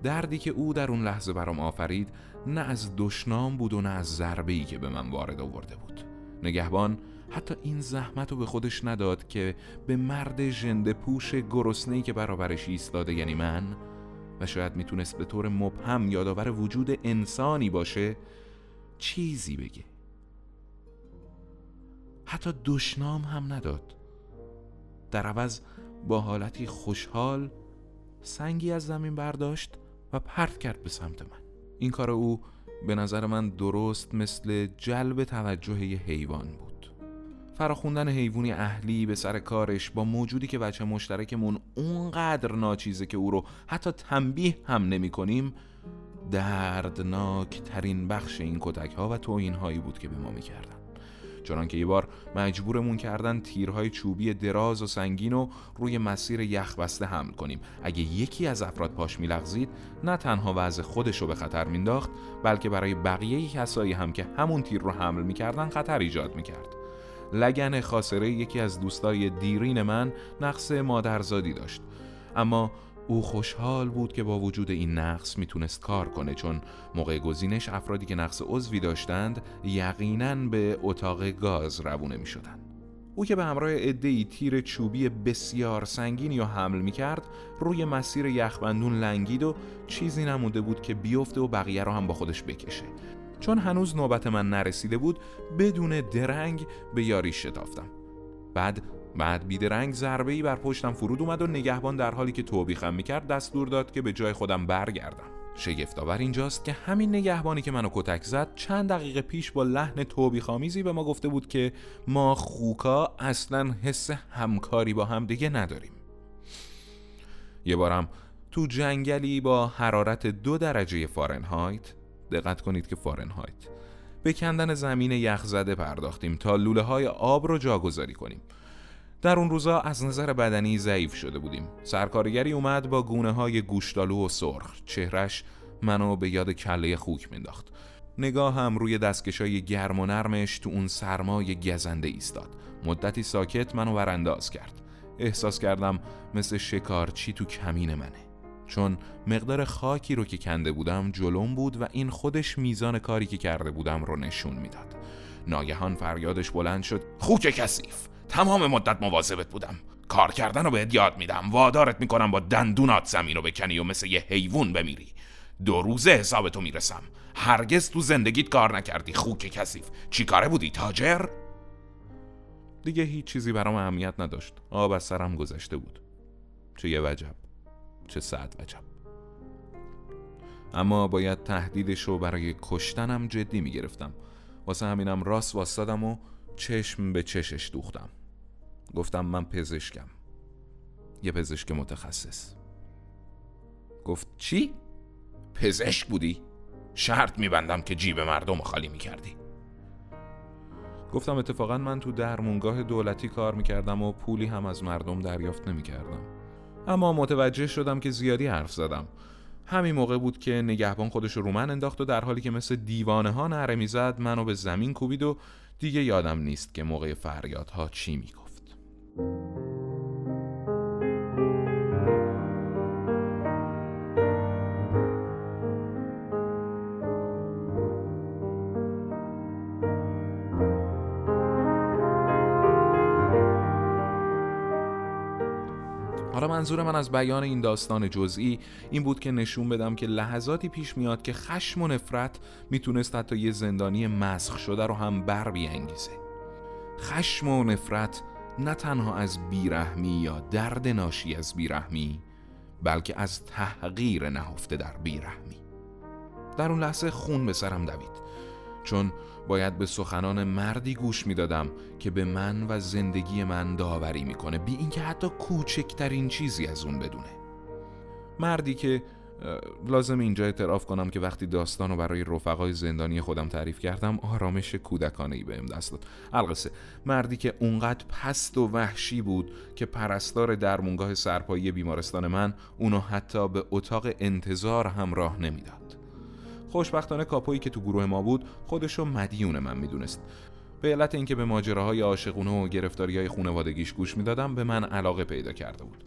دردی 0.04 0.38
که 0.38 0.52
او 0.52 0.74
در 0.74 0.92
اون 0.92 1.04
لحظه 1.04 1.34
برام 1.34 1.60
آفرید 1.60 2.10
نه 2.48 2.62
از 2.62 2.92
دشنام 2.98 3.58
بود 3.58 3.74
و 3.74 3.82
نه 3.82 3.90
از 3.90 4.16
ضربه 4.16 4.54
ای 4.54 4.64
که 4.64 4.78
به 4.78 4.90
من 4.90 5.10
وارد 5.10 5.42
آورده 5.42 5.76
بود. 5.76 6.04
نگهبان 6.44 6.98
حتی 7.30 7.56
این 7.64 7.82
زحمت 7.82 8.32
رو 8.32 8.38
به 8.38 8.46
خودش 8.46 8.84
نداد 8.86 9.28
که 9.28 9.56
به 9.88 9.96
مرد 9.96 10.50
ژنده 10.50 10.94
پوش 10.94 11.36
گرسنه‌ای 11.36 12.02
که 12.02 12.14
برابرش 12.14 12.70
ایستاده 12.70 13.14
یعنی 13.14 13.36
من 13.36 13.64
و 14.40 14.46
شاید 14.46 14.76
می‌تونست 14.76 15.18
به 15.18 15.26
طور 15.26 15.50
مبهم 15.50 16.12
یادآور 16.12 16.52
وجود 16.52 17.00
انسانی 17.04 17.70
باشه 17.70 18.18
چیزی 18.98 19.58
بگه. 19.58 19.86
حتی 22.26 22.54
دشنام 22.66 23.22
هم 23.22 23.54
نداد. 23.54 23.96
در 25.12 25.28
عوض 25.28 25.62
با 26.08 26.22
حالتی 26.22 26.68
خوشحال 26.68 27.52
سنگی 28.22 28.72
از 28.72 28.86
زمین 28.86 29.16
برداشت 29.16 29.78
و 30.14 30.20
پرت 30.20 30.58
کرد 30.58 30.84
به 30.84 30.90
سمت 30.90 31.22
من. 31.22 31.51
این 31.82 31.92
کار 31.92 32.12
او 32.12 32.42
به 32.88 32.96
نظر 32.96 33.26
من 33.26 33.50
درست 33.50 34.16
مثل 34.16 34.68
جلب 34.78 35.24
توجه 35.24 35.76
حیوان 35.96 36.48
بود 36.48 36.92
فراخوندن 37.56 38.10
حیوانی 38.10 38.52
اهلی 38.52 39.06
به 39.06 39.16
سر 39.16 39.40
کارش 39.40 39.90
با 39.90 40.04
موجودی 40.04 40.48
که 40.48 40.60
بچه 40.60 40.84
مشترکمون 40.84 41.60
اونقدر 41.76 42.52
ناچیزه 42.52 43.06
که 43.06 43.18
او 43.18 43.32
رو 43.32 43.46
حتی 43.68 43.92
تنبیه 43.92 44.58
هم 44.64 44.84
نمی 44.84 45.10
کنیم 45.10 45.54
دردناک 46.32 47.62
ترین 47.62 48.08
بخش 48.08 48.42
این 48.42 48.58
کتک 48.60 48.94
ها 48.94 49.10
و 49.10 49.18
توهین 49.18 49.54
هایی 49.54 49.80
بود 49.80 50.00
که 50.00 50.08
به 50.08 50.18
ما 50.18 50.32
می 50.32 50.42
کردن. 50.42 50.81
چنانکه 51.44 51.78
یه 51.78 51.86
بار 51.86 52.08
مجبورمون 52.36 52.98
کردن 52.98 53.40
تیرهای 53.40 53.90
چوبی 53.90 54.34
دراز 54.34 54.82
و 54.82 54.88
سنگین 54.88 55.32
رو 55.32 55.50
روی 55.78 55.98
مسیر 55.98 56.40
یخ 56.40 56.76
بسته 56.76 57.06
حمل 57.06 57.32
کنیم. 57.32 57.60
اگه 57.84 58.02
یکی 58.02 58.48
از 58.48 58.62
افراد 58.62 58.92
پاش 58.92 59.20
میلغزید 59.20 59.70
نه 60.04 60.18
تنها 60.18 60.54
وضع 60.58 60.82
خودش 60.82 61.18
رو 61.18 61.28
به 61.28 61.36
خطر 61.36 61.68
مینداخت 61.68 62.10
بلکه 62.44 62.70
برای 62.70 62.96
بقیه 62.96 63.50
کسایی 63.50 63.94
هم 63.94 64.14
که 64.14 64.28
همون 64.38 64.62
تیر 64.62 64.82
رو 64.82 64.92
حمل 64.92 65.24
می‌کردن 65.24 65.70
خطر 65.70 66.00
ایجاد 66.00 66.36
می‌کرد. 66.36 66.76
لگن 67.34 67.82
خاصره 67.82 68.30
یکی 68.30 68.60
از 68.60 68.80
دوستای 68.80 69.30
دیرین 69.30 69.82
من 69.82 70.14
نقص 70.42 70.72
مادرزادی 70.72 71.54
داشت. 71.54 71.82
اما 72.36 72.72
او 73.12 73.22
خوشحال 73.22 73.90
بود 73.90 74.14
که 74.14 74.24
با 74.24 74.40
وجود 74.40 74.72
این 74.72 74.98
نقص 74.98 75.38
می‌تونست 75.38 75.82
کار 75.82 76.10
کنه 76.10 76.34
چون 76.34 76.62
موقع 76.96 77.20
گزینش 77.20 77.70
افرادی 77.70 78.06
که 78.06 78.16
نقص 78.16 78.42
عضوی 78.46 78.80
داشتند 78.80 79.42
یقینا 79.64 80.36
به 80.36 80.80
اتاق 80.82 81.30
گاز 81.30 81.80
روونه 81.82 82.18
می‌شدند. 82.18 82.60
او 83.16 83.26
که 83.26 83.36
به 83.36 83.44
همراه 83.44 83.72
عدهای 83.72 84.26
تیر 84.26 84.62
چوبی 84.62 85.10
بسیار 85.10 85.86
سنگینی 85.86 86.40
و 86.40 86.44
حمل 86.44 86.82
می‌کرد 86.82 87.28
روی 87.60 87.86
مسیر 87.86 88.26
یخبندون 88.26 89.00
لنگید 89.00 89.44
و 89.44 89.56
چیزی 89.88 90.26
نموده 90.26 90.62
بود 90.62 90.82
که 90.82 90.94
بیفته 90.94 91.42
و 91.42 91.48
بقیه 91.48 91.84
رو 91.84 91.92
هم 91.92 92.08
با 92.08 92.14
خودش 92.14 92.44
بکشه 92.44 92.86
چون 93.40 93.58
هنوز 93.58 93.96
نوبت 93.96 94.28
من 94.28 94.50
نرسیده 94.50 94.98
بود 94.98 95.20
بدون 95.60 96.02
درنگ 96.02 96.68
به 96.96 97.04
یاری 97.04 97.32
شتافتم 97.32 97.88
بعد 98.54 98.82
بعد 99.16 99.48
بیدرنگ 99.48 99.94
ضربه 99.94 100.32
ای 100.32 100.42
بر 100.42 100.56
پشتم 100.56 100.94
فرود 100.94 101.22
اومد 101.22 101.42
و 101.42 101.48
نگهبان 101.48 101.96
در 101.96 102.16
حالی 102.16 102.32
که 102.32 102.44
توبیخم 102.44 102.94
می‌کرد 102.94 103.28
دستور 103.28 103.68
داد 103.68 103.92
که 103.92 104.02
به 104.02 104.14
جای 104.14 104.34
خودم 104.34 104.66
برگردم. 104.66 105.32
شگفتآور 105.56 106.18
اینجاست 106.18 106.66
که 106.66 106.72
همین 106.72 107.10
نگهبانی 107.10 107.62
که 107.62 107.72
منو 107.72 107.90
کتک 107.94 108.24
زد 108.24 108.56
چند 108.56 108.90
دقیقه 108.90 109.22
پیش 109.22 109.52
با 109.52 109.64
لحن 109.64 110.04
توبیخامیزی 110.04 110.84
به 110.84 110.92
ما 110.92 111.04
گفته 111.04 111.28
بود 111.28 111.48
که 111.48 111.74
ما 112.08 112.36
خوکا 112.36 113.16
اصلا 113.20 113.76
حس 113.84 114.10
همکاری 114.12 114.94
با 114.94 115.06
هم 115.06 115.26
دیگه 115.26 115.50
نداریم. 115.50 115.92
یه 117.66 117.76
بارم 117.76 118.10
تو 118.52 118.68
جنگلی 118.68 119.42
با 119.42 119.68
حرارت 119.68 120.28
دو 120.28 120.58
درجه 120.58 121.08
فارنهایت 121.08 121.94
دقت 122.32 122.62
کنید 122.62 122.88
که 122.88 122.96
فارنهایت 122.96 123.68
به 124.24 124.34
کندن 124.34 124.74
زمین 124.74 125.12
یخزده 125.12 125.76
پرداختیم 125.76 126.36
تا 126.36 126.56
لوله 126.56 126.82
های 126.82 127.08
آب 127.08 127.48
رو 127.48 127.58
جاگذاری 127.58 128.14
کنیم. 128.14 128.42
در 129.22 129.40
اون 129.40 129.50
روزا 129.50 129.80
از 129.80 130.06
نظر 130.06 130.34
بدنی 130.34 130.78
ضعیف 130.78 131.16
شده 131.16 131.40
بودیم. 131.40 131.68
سرکارگری 131.84 132.52
اومد 132.52 132.90
با 132.90 133.04
گونه 133.04 133.32
های 133.32 133.62
گوشتالو 133.62 134.26
و 134.26 134.30
سرخ. 134.30 134.82
چهرش 134.86 135.44
منو 135.82 136.16
به 136.16 136.30
یاد 136.30 136.52
کله 136.52 136.96
خوک 136.96 137.32
مینداخت 137.32 137.68
نگاه 138.18 138.54
هم 138.54 138.78
روی 138.78 138.98
دستکشای 138.98 139.62
گرم 139.62 140.00
و 140.00 140.06
نرمش 140.06 140.60
تو 140.60 140.70
اون 140.70 140.88
سرمای 140.88 141.56
گزنده 141.56 142.08
ایستاد. 142.08 142.50
مدتی 142.86 143.24
ساکت 143.24 143.76
منو 143.76 143.94
ورانداز 143.94 144.50
کرد. 144.50 144.82
احساس 145.20 145.60
کردم 145.60 146.00
مثل 146.34 146.58
شکارچی 146.58 147.34
تو 147.34 147.46
کمین 147.46 147.94
منه. 147.94 148.26
چون 148.68 148.98
مقدار 149.28 149.64
خاکی 149.64 150.16
رو 150.16 150.24
که 150.24 150.38
کنده 150.38 150.72
بودم 150.72 151.12
جلوم 151.12 151.56
بود 151.56 151.82
و 151.82 151.88
این 151.92 152.10
خودش 152.10 152.58
میزان 152.58 153.00
کاری 153.00 153.26
که 153.26 153.38
کرده 153.38 153.72
بودم 153.72 154.04
رو 154.04 154.16
نشون 154.16 154.54
می‌داد. 154.54 154.96
ناگهان 155.48 155.96
فریادش 155.96 156.52
بلند 156.52 156.84
شد. 156.84 157.02
خوک 157.20 157.42
کثیف! 157.42 158.11
تمام 158.32 158.68
مدت 158.68 159.02
مواظبت 159.02 159.48
بودم. 159.48 159.76
کار 160.08 160.32
کردن 160.32 160.64
رو 160.64 160.72
بهت 160.72 160.94
یاد 160.94 161.18
میدم. 161.18 161.50
وادارت 161.52 162.00
می‌کنم 162.00 162.32
با 162.32 162.40
دندونات 162.40 163.06
زمین 163.06 163.36
رو 163.36 163.42
بکنی 163.42 163.80
و 163.80 163.84
مثل 163.84 164.08
یه 164.08 164.26
حیوان 164.28 164.74
بمیری. 164.74 165.08
دو 165.66 165.82
روزه 165.82 166.12
حساب 166.12 166.50
تو 166.50 166.62
می‌رسم. 166.62 167.04
هرگز 167.36 167.90
تو 167.90 168.02
زندگیت 168.02 168.50
کار 168.50 168.78
نکردی 168.78 169.14
خوک 169.14 169.38
کثیف. 169.38 169.90
چی 170.10 170.26
کاره 170.26 170.48
بودی 170.48 170.70
تاجر؟ 170.70 171.26
دیگه 172.84 173.04
هیچ 173.04 173.26
چیزی 173.26 173.52
برام 173.52 173.76
اهمیت 173.76 174.14
نداشت. 174.20 174.54
آب 174.70 174.92
از 174.92 175.04
سرم 175.04 175.36
گذشته 175.36 175.78
بود. 175.78 176.02
چه 176.78 176.90
یه 176.90 177.02
وجب 177.02 177.36
چه 178.08 178.20
سعد 178.20 178.56
وجب. 178.60 178.84
اما 180.74 181.08
باید 181.08 181.44
تهدیدش 181.44 182.02
رو 182.02 182.18
برای 182.18 182.56
کشتنم 182.62 183.28
جدی 183.28 183.62
می‌گرفتم. 183.62 184.14
واسه 184.68 184.86
همینم 184.86 185.24
راست 185.24 185.56
واستادم 185.56 186.04
و 186.04 186.18
چشم 186.56 187.14
به 187.14 187.24
چشش 187.24 187.70
دوختم. 187.74 188.10
گفتم 188.96 189.26
من 189.26 189.46
پزشکم. 189.46 190.08
یه 191.24 191.32
پزشک 191.32 191.72
متخصص. 191.72 192.56
گفت 194.06 194.28
چی؟ 194.38 194.74
پزشک 195.54 196.08
بودی؟ 196.08 196.42
شرط 196.96 197.40
میبندم 197.40 197.82
که 197.82 197.96
جیب 197.96 198.20
مردم 198.20 198.58
خالی 198.58 198.88
می‌کردی. 198.88 199.36
گفتم 201.14 201.36
اتفاقا 201.36 201.78
من 201.78 202.00
تو 202.00 202.12
درمونگاه 202.12 202.84
دولتی 202.84 203.28
کار 203.28 203.56
می‌کردم 203.56 204.02
و 204.02 204.12
پولی 204.12 204.46
هم 204.46 204.66
از 204.66 204.84
مردم 204.84 205.22
دریافت 205.22 205.68
نمی‌کردم. 205.68 206.20
اما 206.88 207.14
متوجه 207.14 207.68
شدم 207.68 208.00
که 208.00 208.12
زیادی 208.12 208.48
حرف 208.48 208.72
زدم. 208.72 209.08
همین 209.66 209.96
موقع 209.96 210.18
بود 210.18 210.38
که 210.38 210.52
نگهبان 210.52 211.10
خودش 211.10 211.38
رو 211.38 211.52
من 211.52 211.70
انداخت 211.70 212.02
و 212.02 212.06
در 212.06 212.26
حالی 212.26 212.42
که 212.42 212.52
مثل 212.52 212.76
دیوانه 212.76 213.32
ها 213.32 213.48
نره 213.48 213.76
می‌زد 213.76 214.20
منو 214.20 214.46
به 214.46 214.54
زمین 214.54 214.94
کوبید 214.94 215.24
و 215.24 215.38
دیگه 215.80 216.04
یادم 216.04 216.40
نیست 216.40 216.74
که 216.74 216.84
موقع 216.84 217.14
فریادها 217.14 217.90
چی 217.90 218.18
می‌گفت 218.18 218.41
حالا 219.18 219.24
منظور 236.48 236.84
من 236.84 236.96
از 236.96 237.12
بیان 237.12 237.44
این 237.44 237.62
داستان 237.62 238.10
جزئی 238.10 238.60
این 238.92 239.04
بود 239.04 239.20
که 239.20 239.32
نشون 239.32 239.70
بدم 239.70 239.96
که 239.96 240.08
لحظاتی 240.08 240.70
پیش 240.70 240.98
میاد 240.98 241.22
که 241.22 241.34
خشم 241.34 241.82
و 241.82 241.88
نفرت 241.88 242.40
می‌تونست 242.70 243.16
حتی 243.16 243.38
یه 243.38 243.52
زندانی 243.52 244.08
مسخ 244.08 244.58
شده 244.58 244.86
رو 244.86 244.94
هم 244.94 245.26
بر 245.26 245.52
بیانگیزه. 245.52 246.12
خشم 247.00 247.48
و 247.48 247.64
نفرت 247.64 248.24
نه 248.60 248.74
تنها 248.74 249.16
از 249.16 249.50
بیرحمی 249.50 250.22
یا 250.22 250.40
درد 250.40 250.88
ناشی 250.88 251.36
از 251.36 251.54
بیرحمی 251.54 252.22
بلکه 252.84 253.20
از 253.20 253.46
تحقیر 253.46 254.30
نهفته 254.30 254.78
در 254.78 254.98
بیرحمی. 254.98 255.62
در 256.58 256.72
اون 256.72 256.80
لحظه 256.80 257.12
خون 257.12 257.46
به 257.46 257.54
سرم 257.54 257.86
دوید 257.86 258.22
چون 258.84 259.12
باید 259.48 259.78
به 259.78 259.86
سخنان 259.86 260.44
مردی 260.44 260.94
گوش 260.94 261.28
می‌دادم 261.28 261.70
که 262.00 262.12
به 262.12 262.26
من 262.26 262.66
و 262.70 262.80
زندگی 262.80 263.44
من 263.44 263.76
داوری 263.76 264.24
می‌کنه 264.24 264.58
بی 264.58 264.76
اینکه 264.76 265.02
حتی 265.02 265.30
کوچکترین 265.30 266.28
چیزی 266.28 266.68
از 266.68 266.86
اون 266.86 267.00
بدونه. 267.00 267.36
مردی 268.40 268.74
که 268.74 269.04
لازم 269.88 270.20
اینجا 270.20 270.46
اعتراف 270.46 270.86
کنم 270.86 271.10
که 271.10 271.20
وقتی 271.20 271.46
داستان 271.46 271.90
رو 271.90 271.96
برای 271.96 272.24
رفقای 272.24 272.74
زندانی 272.74 273.22
خودم 273.22 273.48
تعریف 273.48 273.80
کردم 273.80 274.20
آرامش 274.20 274.76
کودکانه 274.76 275.36
ای 275.36 275.44
بهم 275.44 275.66
دست 275.66 275.92
داد. 275.92 276.06
القصه. 276.34 276.72
مردی 277.06 277.38
که 277.38 277.54
اونقدر 277.60 278.06
پست 278.10 278.58
و 278.58 278.68
وحشی 278.68 279.22
بود 279.22 279.52
که 279.76 279.86
پرستار 279.86 280.56
درمونگاه 280.56 281.14
سرپایی 281.14 281.72
بیمارستان 281.72 282.28
من 282.28 282.54
اونو 282.78 283.00
حتی 283.00 283.48
به 283.48 283.64
اتاق 283.72 284.08
انتظار 284.20 284.88
هم 284.88 285.14
راه 285.14 285.40
نمی‌داد. 285.40 285.98
خوشبختانه 286.70 287.26
کاپویی 287.26 287.60
که 287.60 287.70
تو 287.70 287.82
گروه 287.82 288.06
ما 288.06 288.22
بود 288.22 288.46
خودشو 288.68 289.06
مدیون 289.06 289.60
من 289.60 289.78
می‌دونست. 289.78 290.22
به 290.82 290.92
علت 290.92 291.16
اینکه 291.16 291.36
به 291.36 291.46
ماجراهای 291.46 292.02
عاشقونه 292.02 292.64
و 292.64 292.68
گرفتاری 292.68 293.18
های 293.18 293.28
خونوادگیش 293.28 293.94
گوش 293.94 294.18
می‌دادم 294.18 294.56
به 294.56 294.64
من 294.64 294.84
علاقه 294.84 295.24
پیدا 295.24 295.54
کرده 295.54 295.84
بود. 295.84 296.04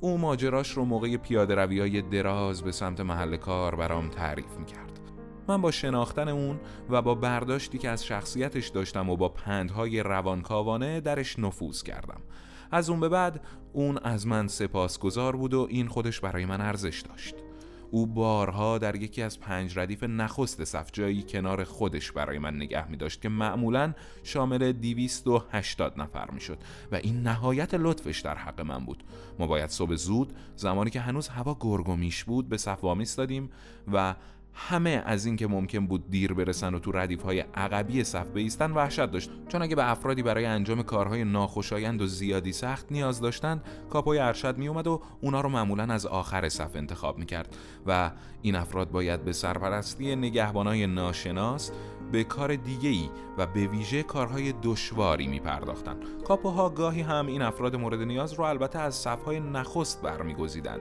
او 0.00 0.18
ماجراش 0.18 0.70
رو 0.70 0.84
موقع 0.84 1.16
پیاده 1.16 1.54
روی 1.54 1.80
های 1.80 2.02
دراز 2.02 2.62
به 2.62 2.72
سمت 2.72 3.00
محل 3.00 3.36
کار 3.36 3.74
برام 3.74 4.08
تعریف 4.08 4.56
می‌کرد. 4.58 5.00
من 5.48 5.60
با 5.60 5.70
شناختن 5.70 6.28
اون 6.28 6.60
و 6.90 7.02
با 7.02 7.14
برداشتی 7.14 7.78
که 7.78 7.88
از 7.88 8.04
شخصیتش 8.04 8.68
داشتم 8.68 9.10
و 9.10 9.16
با 9.16 9.28
پندهای 9.28 10.02
روانکاوانه 10.02 11.00
درش 11.00 11.38
نفوذ 11.38 11.82
کردم. 11.82 12.20
از 12.70 12.90
اون 12.90 13.00
به 13.00 13.08
بعد 13.08 13.44
اون 13.72 13.98
از 13.98 14.26
من 14.26 14.48
سپاسگزار 14.48 15.36
بود 15.36 15.54
و 15.54 15.66
این 15.70 15.88
خودش 15.88 16.20
برای 16.20 16.44
من 16.44 16.60
ارزش 16.60 17.00
داشت. 17.00 17.43
او 17.94 18.06
بارها 18.06 18.78
در 18.78 18.96
یکی 18.96 19.22
از 19.22 19.40
پنج 19.40 19.78
ردیف 19.78 20.02
نخست 20.02 20.64
صف 20.64 20.90
جایی 20.92 21.22
کنار 21.22 21.64
خودش 21.64 22.12
برای 22.12 22.38
من 22.38 22.56
نگه 22.56 22.90
می 22.90 22.96
داشت 22.96 23.22
که 23.22 23.28
معمولا 23.28 23.94
شامل 24.22 24.72
280 24.72 26.00
نفر 26.00 26.30
می 26.30 26.40
شد 26.40 26.58
و 26.92 26.96
این 26.96 27.22
نهایت 27.22 27.74
لطفش 27.74 28.20
در 28.20 28.34
حق 28.34 28.60
من 28.60 28.84
بود. 28.84 29.04
ما 29.38 29.46
باید 29.46 29.70
صبح 29.70 29.94
زود 29.94 30.32
زمانی 30.56 30.90
که 30.90 31.00
هنوز 31.00 31.28
هوا 31.28 31.56
گرگومیش 31.60 32.24
بود 32.24 32.48
به 32.48 32.56
صف 32.56 32.84
وامیستادیم 32.84 33.50
و 33.92 34.14
همه 34.54 35.02
از 35.06 35.26
این 35.26 35.36
که 35.36 35.46
ممکن 35.46 35.86
بود 35.86 36.10
دیر 36.10 36.34
برسن 36.34 36.74
و 36.74 36.78
تو 36.78 36.92
ردیف 36.92 37.22
های 37.22 37.40
عقبی 37.40 38.04
صف 38.04 38.28
بیستن 38.28 38.70
وحشت 38.70 39.06
داشت. 39.06 39.30
چون 39.48 39.62
اگه 39.62 39.76
به 39.76 39.90
افرادی 39.90 40.22
برای 40.22 40.44
انجام 40.44 40.82
کارهای 40.82 41.24
ناخوشایند 41.24 42.02
و 42.02 42.06
زیادی 42.06 42.52
سخت 42.52 42.92
نیاز 42.92 43.20
داشتن 43.20 43.62
کاپوی 43.90 44.18
ارشد 44.18 44.58
می 44.58 44.68
اومد 44.68 44.86
و 44.86 45.02
اونا 45.20 45.40
رو 45.40 45.48
معمولا 45.48 45.84
از 45.84 46.06
آخر 46.06 46.48
صف 46.48 46.76
انتخاب 46.76 47.18
می 47.18 47.26
کرد 47.26 47.56
و 47.86 48.10
این 48.42 48.56
افراد 48.56 48.90
باید 48.90 49.24
به 49.24 49.32
سرپرستی 49.32 50.16
نگهبانای 50.16 50.86
ناشناس 50.86 51.70
به 52.12 52.24
کار 52.24 52.56
دیگه 52.56 52.88
ای 52.88 53.10
و 53.38 53.46
به 53.46 53.66
ویژه 53.66 54.02
کارهای 54.02 54.54
دشواری 54.62 55.26
می 55.26 55.40
پرداختن 55.40 55.96
کاپوها 56.26 56.68
گاهی 56.68 57.02
هم 57.02 57.26
این 57.26 57.42
افراد 57.42 57.76
مورد 57.76 58.02
نیاز 58.02 58.32
رو 58.32 58.44
البته 58.44 58.78
از 58.78 58.94
صفهای 58.94 59.40
نخست 59.40 60.02
برمیگزیدن 60.02 60.78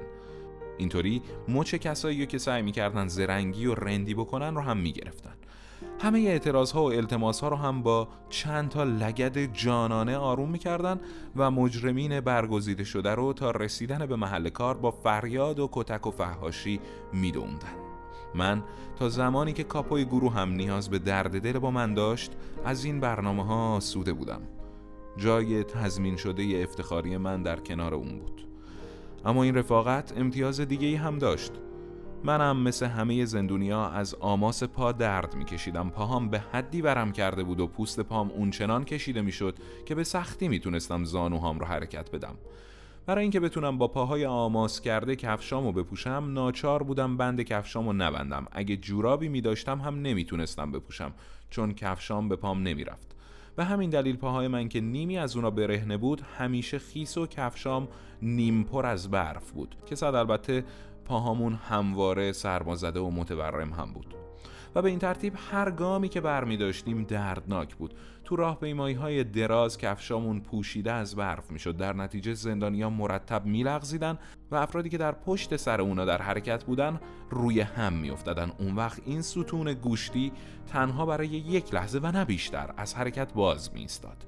اینطوری 0.78 1.22
مچ 1.48 1.76
کسایی 1.76 2.26
که 2.26 2.38
سعی 2.38 2.62
می‌کردن 2.62 3.08
زرنگی 3.08 3.66
و 3.66 3.76
رندی 3.76 4.14
بکنن 4.14 4.56
رو 4.56 4.62
هم 4.62 4.78
می‌گرفتن. 4.78 5.34
همه 6.00 6.20
اعتراض 6.20 6.72
ها 6.72 6.84
و 6.84 6.94
التماس 6.94 7.42
ها 7.42 7.48
رو 7.48 7.56
هم 7.56 7.82
با 7.82 8.08
چند 8.30 8.70
تا 8.70 8.84
لگد 8.84 9.54
جانانه 9.54 10.18
آروم 10.18 10.50
می‌کردن 10.50 11.00
و 11.36 11.52
مجرمین 11.52 12.20
برگزیده 12.20 12.84
شده 12.84 13.10
رو 13.16 13.34
تا 13.34 13.52
رسیدن 13.52 14.06
به 14.06 14.16
محل 14.16 14.50
کار 14.50 14.78
با 14.78 14.92
فریاد 14.92 15.60
و 15.60 15.70
کتک 15.72 16.08
و 16.08 16.12
فهاشی 16.12 16.80
میدوندن. 17.14 17.76
من 18.36 18.64
تا 18.96 19.10
زمانی 19.10 19.54
که 19.54 19.64
کاپوی 19.64 20.06
گروه 20.06 20.34
هم 20.34 20.52
نیاز 20.52 20.90
به 20.90 21.00
درد 21.00 21.42
دل 21.42 21.60
با 21.60 21.72
من 21.72 21.94
داشت 21.94 22.32
از 22.66 22.86
این 22.86 23.00
برنامه 23.00 23.46
ها 23.46 23.80
سوده 23.80 24.14
بودم. 24.14 24.42
جای 25.18 25.64
تضمین 25.64 26.16
شده 26.18 26.60
افتخاری 26.64 27.18
من 27.18 27.44
در 27.44 27.60
کنار 27.60 27.94
اون 27.94 28.20
بود. 28.20 28.48
اما 29.26 29.44
این 29.44 29.56
رفاقت 29.56 30.18
امتیاز 30.18 30.62
دیگه 30.62 30.88
ای 30.88 30.96
هم 30.96 31.18
داشت. 31.18 31.52
منم 32.24 32.58
مثل 32.58 32.86
همه 32.86 33.26
زندونیا 33.26 33.86
از 33.86 34.16
آماس 34.16 34.64
پا 34.64 34.92
درد 34.92 35.36
میکشیدم. 35.36 35.90
پاهام 35.90 36.30
به 36.30 36.40
حدی 36.40 36.82
ورم 36.82 37.12
کرده 37.12 37.44
بود 37.44 37.60
و 37.60 37.68
پوست 37.68 38.00
پام 38.00 38.32
اونچنان 38.32 38.84
کشیده 38.84 39.22
می‌شد 39.22 39.56
که 39.86 39.96
به 39.96 40.04
سختی 40.04 40.48
می‌تونستم 40.48 41.04
زانوهام 41.04 41.60
رو 41.60 41.66
حرکت 41.66 42.12
بدم. 42.12 42.36
برای 43.06 43.22
اینکه 43.22 43.40
بتونم 43.40 43.78
با 43.78 43.88
پاهای 43.88 44.26
آماس 44.26 44.82
کرده 44.82 45.16
کفشامو 45.16 45.72
بپوشم 45.72 46.30
ناچار 46.34 46.84
بودم 46.84 47.18
بند 47.18 47.42
کفشامو 47.42 47.94
نبندم. 47.94 48.46
اگه 48.52 48.78
جورابی 48.78 49.28
می 49.28 49.42
داشتم 49.42 49.80
هم 49.80 50.02
نمی‌تونستم 50.02 50.72
بپوشم 50.72 51.14
چون 51.50 51.74
کفشام 51.74 52.30
به 52.30 52.36
پام 52.36 52.64
نمی‌رفت. 52.64 53.16
به 53.56 53.64
همین 53.66 53.90
دلیل 53.90 54.16
پاهای 54.16 54.48
من 54.48 54.70
که 54.70 54.82
نیمی 54.82 55.18
از 55.18 55.36
اونا 55.36 55.50
برهنه 55.50 55.98
بود 55.98 56.22
همیشه 56.38 56.80
خیس 56.80 57.18
و 57.18 57.28
کفشام 57.28 57.88
نیم 58.22 58.64
پر 58.64 58.86
از 58.86 59.12
برف 59.12 59.52
بود 59.52 59.76
که 59.86 59.96
صد 59.96 60.16
البته 60.16 60.64
پاهامون 61.06 61.54
همواره 61.54 62.32
سرمازده 62.32 63.00
و 63.00 63.10
متورم 63.12 63.74
هم 63.74 63.94
بود. 63.94 64.16
و 64.76 64.82
به 64.82 64.90
این 64.90 65.00
ترتیب 65.00 65.34
هر 65.52 65.72
گامی 65.72 66.10
که 66.10 66.22
برمی 66.22 66.58
داشتیم 66.58 67.04
دردناک 67.04 67.76
بود. 67.76 67.94
تو 68.24 68.36
راه 68.36 68.60
پیمایی 68.60 68.96
های 68.96 69.24
دراز 69.24 69.78
کفشامون 69.78 70.40
پوشیده 70.40 70.92
از 70.92 71.16
برف 71.16 71.52
می‌شد 71.52 71.78
در 71.78 71.94
نتیجه 71.94 72.34
زندانیا 72.34 72.90
مرتب 72.90 73.46
میلغزیدن 73.46 74.18
و 74.52 74.56
افرادی 74.56 74.90
که 74.90 74.98
در 74.98 75.12
پشت 75.12 75.56
سر 75.56 75.82
اونا 75.82 76.06
در 76.06 76.22
حرکت 76.22 76.64
بودن 76.64 77.00
روی 77.30 77.62
هم 77.62 77.94
میافتادن 77.94 78.52
اون 78.60 78.76
وقت 78.76 79.02
این 79.06 79.22
ستون 79.22 79.74
گوشتی 79.74 80.32
تنها 80.68 81.06
برای 81.06 81.28
یک 81.28 81.74
لحظه 81.74 82.00
و 82.00 82.12
نه 82.12 82.26
بیشتر 82.26 82.74
از 82.78 82.96
حرکت 82.96 83.34
باز 83.34 83.74
میستاد 83.74 84.26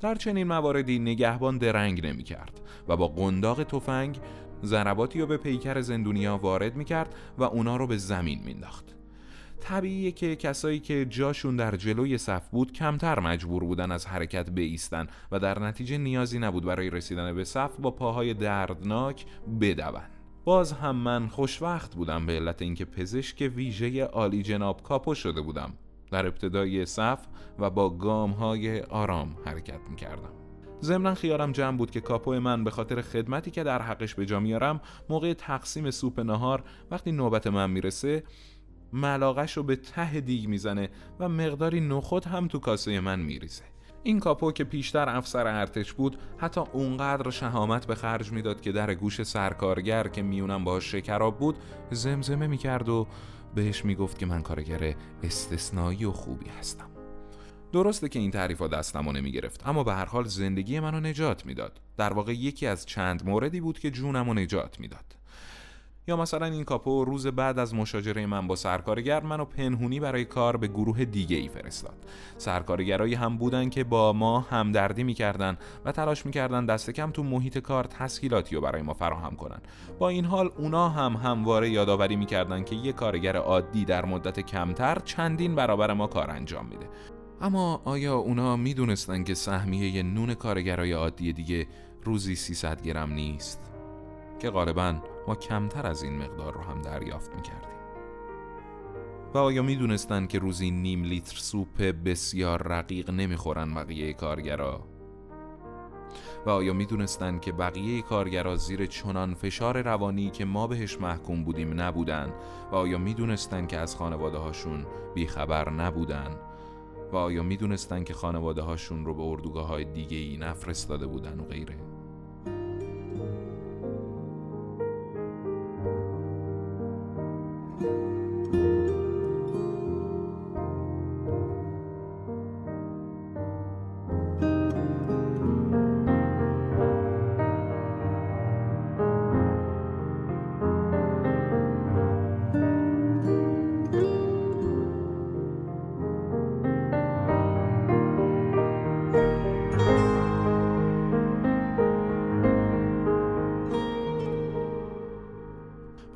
در 0.00 0.14
چنین 0.14 0.46
مواردی 0.46 0.98
نگهبان 0.98 1.58
درنگ 1.58 2.06
نمی 2.06 2.22
کرد 2.22 2.60
و 2.88 2.96
با 2.96 3.08
قنداق 3.08 3.64
تفنگ 3.64 4.18
ضرباتی 4.64 5.20
رو 5.20 5.26
به 5.26 5.36
پیکر 5.36 5.80
زندونیا 5.80 6.38
وارد 6.38 6.76
می 6.76 6.84
کرد 6.84 7.14
و 7.38 7.42
اونا 7.42 7.76
رو 7.76 7.86
به 7.86 7.96
زمین 7.96 8.40
مینداخت. 8.44 8.97
طبیعیه 9.60 10.12
که 10.12 10.36
کسایی 10.36 10.80
که 10.80 11.06
جاشون 11.10 11.56
در 11.56 11.76
جلوی 11.76 12.18
صف 12.18 12.48
بود 12.48 12.72
کمتر 12.72 13.20
مجبور 13.20 13.64
بودن 13.64 13.92
از 13.92 14.06
حرکت 14.06 14.50
بیستن 14.50 15.06
و 15.32 15.38
در 15.38 15.58
نتیجه 15.58 15.98
نیازی 15.98 16.38
نبود 16.38 16.64
برای 16.64 16.90
رسیدن 16.90 17.34
به 17.34 17.44
صف 17.44 17.76
با 17.76 17.90
پاهای 17.90 18.34
دردناک 18.34 19.26
بدون. 19.60 20.02
باز 20.44 20.72
هم 20.72 20.96
من 20.96 21.28
خوشوقت 21.28 21.94
بودم 21.94 22.26
به 22.26 22.32
علت 22.32 22.62
اینکه 22.62 22.84
پزشک 22.84 23.52
ویژه 23.56 24.04
عالی 24.04 24.42
جناب 24.42 24.82
کاپو 24.82 25.14
شده 25.14 25.40
بودم. 25.40 25.72
در 26.10 26.26
ابتدای 26.26 26.86
صف 26.86 27.26
و 27.58 27.70
با 27.70 27.90
گام 27.90 28.30
های 28.30 28.80
آرام 28.80 29.36
حرکت 29.44 29.80
می 29.90 29.96
کردم 29.96 30.30
ضمنا 30.82 31.14
خیارم 31.14 31.52
جمع 31.52 31.76
بود 31.76 31.90
که 31.90 32.00
کاپو 32.00 32.40
من 32.40 32.64
به 32.64 32.70
خاطر 32.70 33.02
خدمتی 33.02 33.50
که 33.50 33.62
در 33.62 33.82
حقش 33.82 34.14
به 34.14 34.26
جا 34.26 34.40
میارم 34.40 34.80
موقع 35.08 35.32
تقسیم 35.32 35.90
سوپ 35.90 36.20
نهار 36.20 36.62
وقتی 36.90 37.12
نوبت 37.12 37.46
من 37.46 37.70
می‌رسه 37.70 38.22
ملاقش 38.92 39.56
رو 39.56 39.62
به 39.62 39.76
ته 39.76 40.20
دیگ 40.20 40.48
می‌زنه 40.48 40.88
و 41.20 41.28
مقداری 41.28 41.80
نخود 41.80 42.24
هم 42.24 42.48
تو 42.48 42.58
کاسه 42.58 43.00
من 43.00 43.20
میریزه. 43.20 43.64
این 44.02 44.20
کاپو 44.20 44.52
که 44.52 44.64
پیشتر 44.64 45.08
افسر 45.08 45.46
ارتش 45.46 45.92
بود 45.92 46.18
حتی 46.38 46.60
اونقدر 46.72 47.30
شهامت 47.30 47.86
به 47.86 47.94
خرج 47.94 48.32
می‌داد 48.32 48.60
که 48.60 48.72
در 48.72 48.94
گوش 48.94 49.22
سرکارگر 49.22 50.08
که 50.08 50.22
میونم 50.22 50.64
باهاش 50.64 50.92
شکراب 50.92 51.38
بود 51.38 51.56
زمزمه 51.90 52.46
می‌کرد 52.46 52.88
و 52.88 53.06
بهش 53.54 53.84
می‌گفت 53.84 54.18
که 54.18 54.26
من 54.26 54.42
کارگر 54.42 54.94
استثنایی 55.22 56.04
و 56.04 56.12
خوبی 56.12 56.46
هستم. 56.58 56.90
درسته 57.72 58.08
که 58.08 58.18
این 58.18 58.30
تعریف 58.30 58.58
ها 58.58 58.68
دستمو 58.68 59.12
نمی‌گرفت 59.12 59.66
اما 59.66 59.84
به 59.84 59.94
هر 59.94 60.04
حال 60.04 60.24
زندگی 60.24 60.80
منو 60.80 61.00
نجات 61.00 61.46
می‌داد. 61.46 61.80
در 61.96 62.12
واقع 62.12 62.32
یکی 62.32 62.66
از 62.66 62.86
چند 62.86 63.26
موردی 63.26 63.60
بود 63.60 63.78
که 63.78 63.90
جونمو 63.90 64.34
نجات 64.34 64.80
می‌داد. 64.80 65.17
یا 66.08 66.16
مثلا 66.16 66.46
این 66.46 66.64
کاپو 66.64 67.04
روز 67.04 67.26
بعد 67.26 67.58
از 67.58 67.74
مشاجره 67.74 68.26
من 68.26 68.46
با 68.46 68.56
سرکارگر 68.56 69.22
منو 69.22 69.44
پنهونی 69.44 70.00
برای 70.00 70.24
کار 70.24 70.56
به 70.56 70.68
گروه 70.68 71.04
دیگه 71.04 71.36
ای 71.36 71.48
فرستاد. 71.48 72.04
سرکارگرایی 72.38 73.14
هم 73.14 73.36
بودن 73.36 73.68
که 73.68 73.84
با 73.84 74.12
ما 74.12 74.40
همدردی 74.40 75.04
می‌کردن 75.04 75.58
و 75.84 75.92
تلاش 75.92 76.26
می‌کردن 76.26 76.66
دست 76.66 76.90
کم 76.90 77.10
تو 77.10 77.22
محیط 77.22 77.58
کار 77.58 77.84
تسهیلاتی 77.84 78.54
رو 78.54 78.60
برای 78.60 78.82
ما 78.82 78.94
فراهم 78.94 79.36
کنن. 79.36 79.60
با 79.98 80.08
این 80.08 80.24
حال 80.24 80.50
اونا 80.58 80.88
هم 80.88 81.12
همواره 81.12 81.70
یادآوری 81.70 82.16
می‌کردن 82.16 82.64
که 82.64 82.76
یه 82.76 82.92
کارگر 82.92 83.36
عادی 83.36 83.84
در 83.84 84.04
مدت 84.04 84.40
کمتر 84.40 84.98
چندین 85.04 85.54
برابر 85.54 85.92
ما 85.92 86.06
کار 86.06 86.30
انجام 86.30 86.66
میده. 86.66 86.86
اما 87.40 87.82
آیا 87.84 88.16
اونا 88.16 88.56
می‌دونستن 88.56 89.24
که 89.24 89.34
سهمیه 89.34 90.02
نون 90.02 90.34
کارگرای 90.34 90.92
عادی 90.92 91.32
دیگه 91.32 91.66
روزی 92.04 92.36
300 92.36 92.82
گرم 92.82 93.12
نیست؟ 93.12 93.72
که 94.38 94.50
غالبا 94.50 94.94
ما 95.28 95.34
کمتر 95.34 95.86
از 95.86 96.02
این 96.02 96.18
مقدار 96.18 96.54
رو 96.54 96.60
هم 96.60 96.82
دریافت 96.82 97.34
می‌کردیم. 97.34 97.78
و 99.34 99.38
آیا 99.38 99.62
می‌دونستن 99.62 100.26
که 100.26 100.38
روزی 100.38 100.70
نیم 100.70 101.02
لیتر 101.02 101.36
سوپ 101.36 101.82
بسیار 102.04 102.62
رقیق 102.62 103.10
نمی‌خورن 103.10 103.74
بقیه 103.74 104.12
کارگرا؟ 104.12 104.80
و 106.46 106.50
آیا 106.50 106.72
می‌دونستن 106.72 107.38
که 107.38 107.52
بقیه 107.52 108.02
کارگرا 108.02 108.56
زیر 108.56 108.86
چنان 108.86 109.34
فشار 109.34 109.82
روانی 109.82 110.30
که 110.30 110.44
ما 110.44 110.66
بهش 110.66 111.00
محکوم 111.00 111.44
بودیم 111.44 111.80
نبودن؟ 111.80 112.32
و 112.72 112.74
آیا 112.74 112.98
می‌دونستن 112.98 113.66
که 113.66 113.78
از 113.78 113.96
خانواده 113.96 114.38
هاشون 114.38 114.86
بیخبر 115.14 115.70
نبودن؟ 115.70 116.36
و 117.12 117.16
آیا 117.16 117.42
می‌دونستن 117.42 118.04
که 118.04 118.14
خانواده 118.14 118.62
هاشون 118.62 119.04
رو 119.04 119.14
به 119.14 119.22
اردوگاه 119.22 119.66
های 119.66 119.84
دیگه 119.84 120.16
ای 120.16 120.36
نفرستاده 120.36 121.06
بودن 121.06 121.40
و 121.40 121.44
غیره؟ 121.44 121.97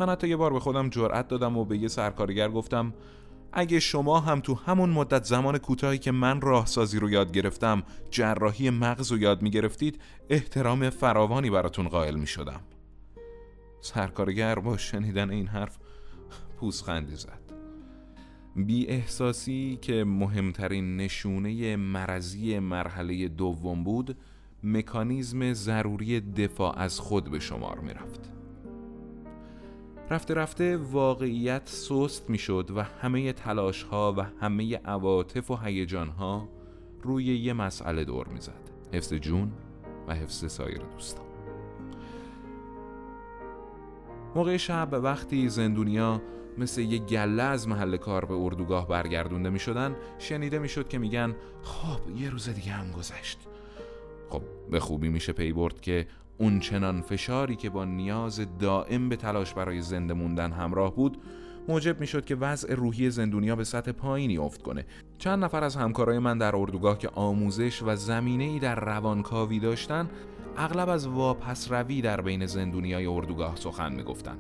من 0.03 0.09
حتی 0.13 0.29
یه 0.29 0.37
بار 0.37 0.53
به 0.53 0.61
خودم 0.61 0.89
جرأت 0.89 1.29
دادم 1.29 1.57
و 1.57 1.65
به 1.65 1.79
یه 1.79 1.89
سرکارگر 1.89 2.49
گفتم 2.49 2.95
اگه 3.53 3.81
شما 3.81 4.21
هم 4.21 4.41
تو 4.41 4.55
همون 4.55 4.91
مدت 4.91 5.25
زمان 5.25 5.59
کوتاهی 5.59 5.99
که 5.99 6.13
من 6.13 6.41
راهسازی 6.41 6.99
رو 6.99 7.11
یاد 7.11 7.33
گرفتم 7.33 7.83
جراحی 8.11 8.71
مغز 8.71 9.13
رو 9.13 9.19
یاد 9.19 9.43
می 9.43 9.51
گرفتید 9.51 10.01
احترام 10.31 10.91
فراوانی 10.91 11.51
براتون 11.51 11.89
قائل 11.89 12.15
می 12.15 12.27
شدم 12.27 12.61
سرکارگر 13.81 14.55
با 14.55 14.77
شنیدن 14.77 15.31
این 15.31 15.47
حرف 15.47 15.79
پوزخندی 16.57 17.17
زد 17.17 17.53
بی 18.57 18.87
احساسی 18.87 19.79
که 19.83 20.05
مهمترین 20.05 20.97
نشونه 20.97 21.77
مرزی 21.77 22.59
مرحله 22.59 23.29
دوم 23.29 23.85
بود 23.85 24.17
مکانیزم 24.63 25.53
ضروری 25.53 26.21
دفاع 26.21 26.79
از 26.79 27.01
خود 27.01 27.31
به 27.31 27.41
شمار 27.41 27.79
می 27.79 27.95
رفت. 27.95 28.42
رفته 30.11 30.35
رفته 30.35 30.77
واقعیت 30.77 31.63
سست 31.65 32.31
می‌شد 32.31 32.71
و 32.77 32.83
همه 32.83 33.33
تلاش 33.33 33.83
ها 33.83 34.15
و 34.17 34.23
همه 34.41 34.77
عواطف 34.77 35.51
و 35.51 35.57
هیجان 35.57 36.09
ها 36.09 36.49
روی 37.03 37.25
یه 37.25 37.53
مسئله 37.53 38.05
دور 38.05 38.29
می‌زد 38.29 38.71
حفظ 38.93 39.15
جون 39.15 39.53
و 40.09 40.15
حفظ 40.15 40.53
سایر 40.53 40.83
دوستان. 40.93 41.25
موقع 44.35 44.57
شب 44.57 44.89
وقتی 44.93 45.49
زندونیا 45.49 46.23
مثل 46.59 46.81
یه 46.81 46.99
گله 46.99 47.43
از 47.43 47.69
محل 47.69 47.97
کار 47.97 48.25
به 48.25 48.35
اردوگاه 48.35 48.89
برگردونده 48.89 49.51
می 49.51 49.59
شدن 49.59 49.97
شنیده 50.19 50.59
می 50.59 50.69
شد 50.69 50.89
که 50.89 50.99
میگن 50.99 51.37
خب 51.63 52.01
یه 52.17 52.31
روز 52.31 52.49
دیگه 52.49 52.73
هم 52.73 52.91
گذشت. 52.91 53.39
خب 54.29 54.43
به 54.71 54.81
خوبی 54.81 55.09
میشه 55.09 55.33
پی 55.33 55.53
برد 55.53 55.81
که 55.81 56.07
اون 56.39 56.61
چنان 56.61 57.01
فشاری 57.01 57.57
که 57.57 57.71
با 57.71 57.85
نیاز 57.85 58.59
دائم 58.59 59.09
به 59.09 59.17
تلاش 59.17 59.55
برای 59.55 59.83
زنده 59.83 60.15
موندن 60.15 60.53
همراه 60.53 60.95
بود 60.97 61.19
موجب 61.69 62.01
می 62.01 62.07
شد 62.07 62.25
که 62.25 62.37
وضع 62.37 62.75
روحی 62.75 63.11
زندونیا 63.11 63.57
به 63.57 63.65
سطح 63.65 63.93
پایینی 63.93 64.39
افت 64.39 64.63
کنه. 64.63 64.87
چند 65.19 65.45
نفر 65.45 65.65
از 65.65 65.77
همکارای 65.77 66.19
من 66.19 66.39
در 66.39 66.57
اردوگاه 66.57 66.99
که 66.99 67.09
آموزش 67.09 67.83
و 67.83 67.97
زمینه 67.97 68.45
ای 68.45 68.59
در 68.59 68.81
روانکاوی 68.81 69.61
داشتن 69.61 70.11
اغلب 70.57 70.89
از 70.89 71.07
واپس 71.07 71.73
روی 71.73 72.03
در 72.03 72.21
بین 72.21 72.47
زندونیای 72.47 73.07
اردوگاه 73.07 73.57
سخن 73.57 73.93
می 73.93 74.03
گفتن. 74.03 74.39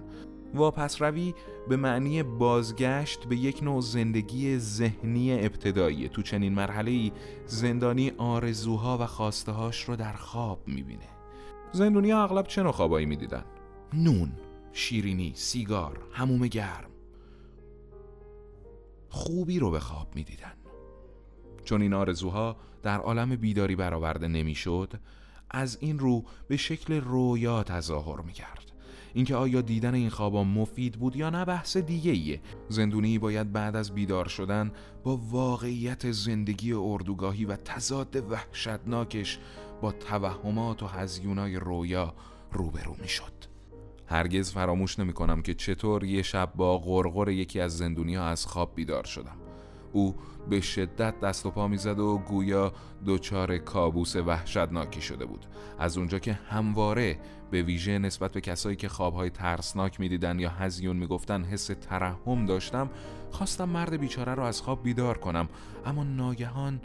واپس 0.54 1.02
روی 1.02 1.34
به 1.68 1.76
معنی 1.76 2.22
بازگشت 2.22 3.24
به 3.24 3.36
یک 3.36 3.62
نوع 3.62 3.80
زندگی 3.80 4.58
ذهنی 4.58 5.32
ابتدایی. 5.32 6.08
تو 6.08 6.22
چنین 6.22 6.54
مرحله 6.54 7.12
زندانی 7.46 8.12
آرزوها 8.18 8.98
و 8.98 9.06
خواستهاش 9.06 9.84
رو 9.84 9.96
در 9.96 10.12
خواب 10.12 10.58
می‌بینه. 10.66 11.21
زندونیا 11.72 12.22
اغلب 12.22 12.46
چه 12.46 12.62
نوع 12.62 12.72
خوابایی 12.72 13.06
می‌دیدن؟ 13.06 13.44
نون 13.92 14.32
شیرینی 14.72 15.32
سیگار 15.34 16.00
هموم 16.12 16.46
گرم. 16.46 16.90
خوبی 19.08 19.58
رو 19.58 19.70
به 19.70 19.80
خواب 19.80 20.08
می‌دیدن. 20.14 20.52
چون 21.64 21.82
این 21.82 21.94
آرزوها 21.94 22.56
در 22.82 22.98
عالم 22.98 23.36
بیداری 23.36 23.76
برآورده 23.76 24.28
نمی‌شد 24.28 24.92
از 25.50 25.78
این 25.80 25.98
رو 25.98 26.24
به 26.48 26.56
شکل 26.56 27.00
رویا 27.00 27.62
تظاهر 27.62 28.20
می‌کرد. 28.20 28.72
اینکه 29.14 29.36
آیا 29.36 29.60
دیدن 29.60 29.94
این 29.94 30.10
خوابا 30.10 30.44
مفید 30.44 30.98
بود 30.98 31.16
یا 31.16 31.30
نه 31.30 31.44
بحث 31.44 31.76
دیگه 31.76 32.10
ایه 32.10 32.40
زندونی 32.68 33.18
باید 33.18 33.52
بعد 33.52 33.76
از 33.76 33.94
بیدار 33.94 34.28
شدن 34.28 34.72
با 35.04 35.16
واقعیت 35.16 36.12
زندگی 36.12 36.72
اردوگاهی 36.72 37.44
و 37.44 37.56
تضاد 37.56 38.30
وحشتناکش 38.30 39.38
با 39.82 39.92
توهمات 39.92 40.82
و 40.82 40.86
هزیونای 40.86 41.56
رویا 41.56 42.14
روبرو 42.52 42.96
می‌شد. 43.02 43.32
هرگز 44.06 44.52
فراموش 44.52 44.98
نمی 44.98 45.12
کنم 45.12 45.42
که 45.42 45.54
چطور 45.54 46.04
یه 46.04 46.22
شب 46.22 46.52
با 46.56 46.78
غرغر 46.78 47.30
یکی 47.30 47.60
از 47.60 47.76
زندونی 47.76 48.14
ها 48.14 48.26
از 48.26 48.46
خواب 48.46 48.74
بیدار 48.74 49.04
شدم. 49.04 49.36
او 49.92 50.16
به 50.50 50.60
شدت 50.60 51.20
دست 51.20 51.46
و 51.46 51.50
پا 51.50 51.68
می‌زد 51.68 51.98
و 51.98 52.18
گویا 52.18 52.72
دچار 53.06 53.58
کابوس 53.58 54.16
وحشتناکی 54.16 55.00
شده 55.00 55.24
بود. 55.24 55.46
از 55.78 55.98
اونجا 55.98 56.18
که 56.18 56.32
همواره 56.32 57.18
به 57.50 57.62
ویژه 57.62 57.98
نسبت 57.98 58.32
به 58.32 58.40
کسایی 58.40 58.76
که 58.76 58.88
خوابهای 58.88 59.30
ترسناک 59.30 60.00
می‌دیدن 60.00 60.38
یا 60.38 60.50
هزیون 60.50 60.96
می‌گفتن 60.96 61.44
حس 61.44 61.66
ترحم 61.66 62.46
داشتم 62.46 62.90
خواستم 63.30 63.68
مرد 63.68 63.96
بیچاره 63.96 64.34
رو 64.34 64.42
از 64.42 64.60
خواب 64.60 64.82
بیدار 64.82 65.18
کنم. 65.18 65.48
اما 65.86 66.04
ناگهان 66.04 66.80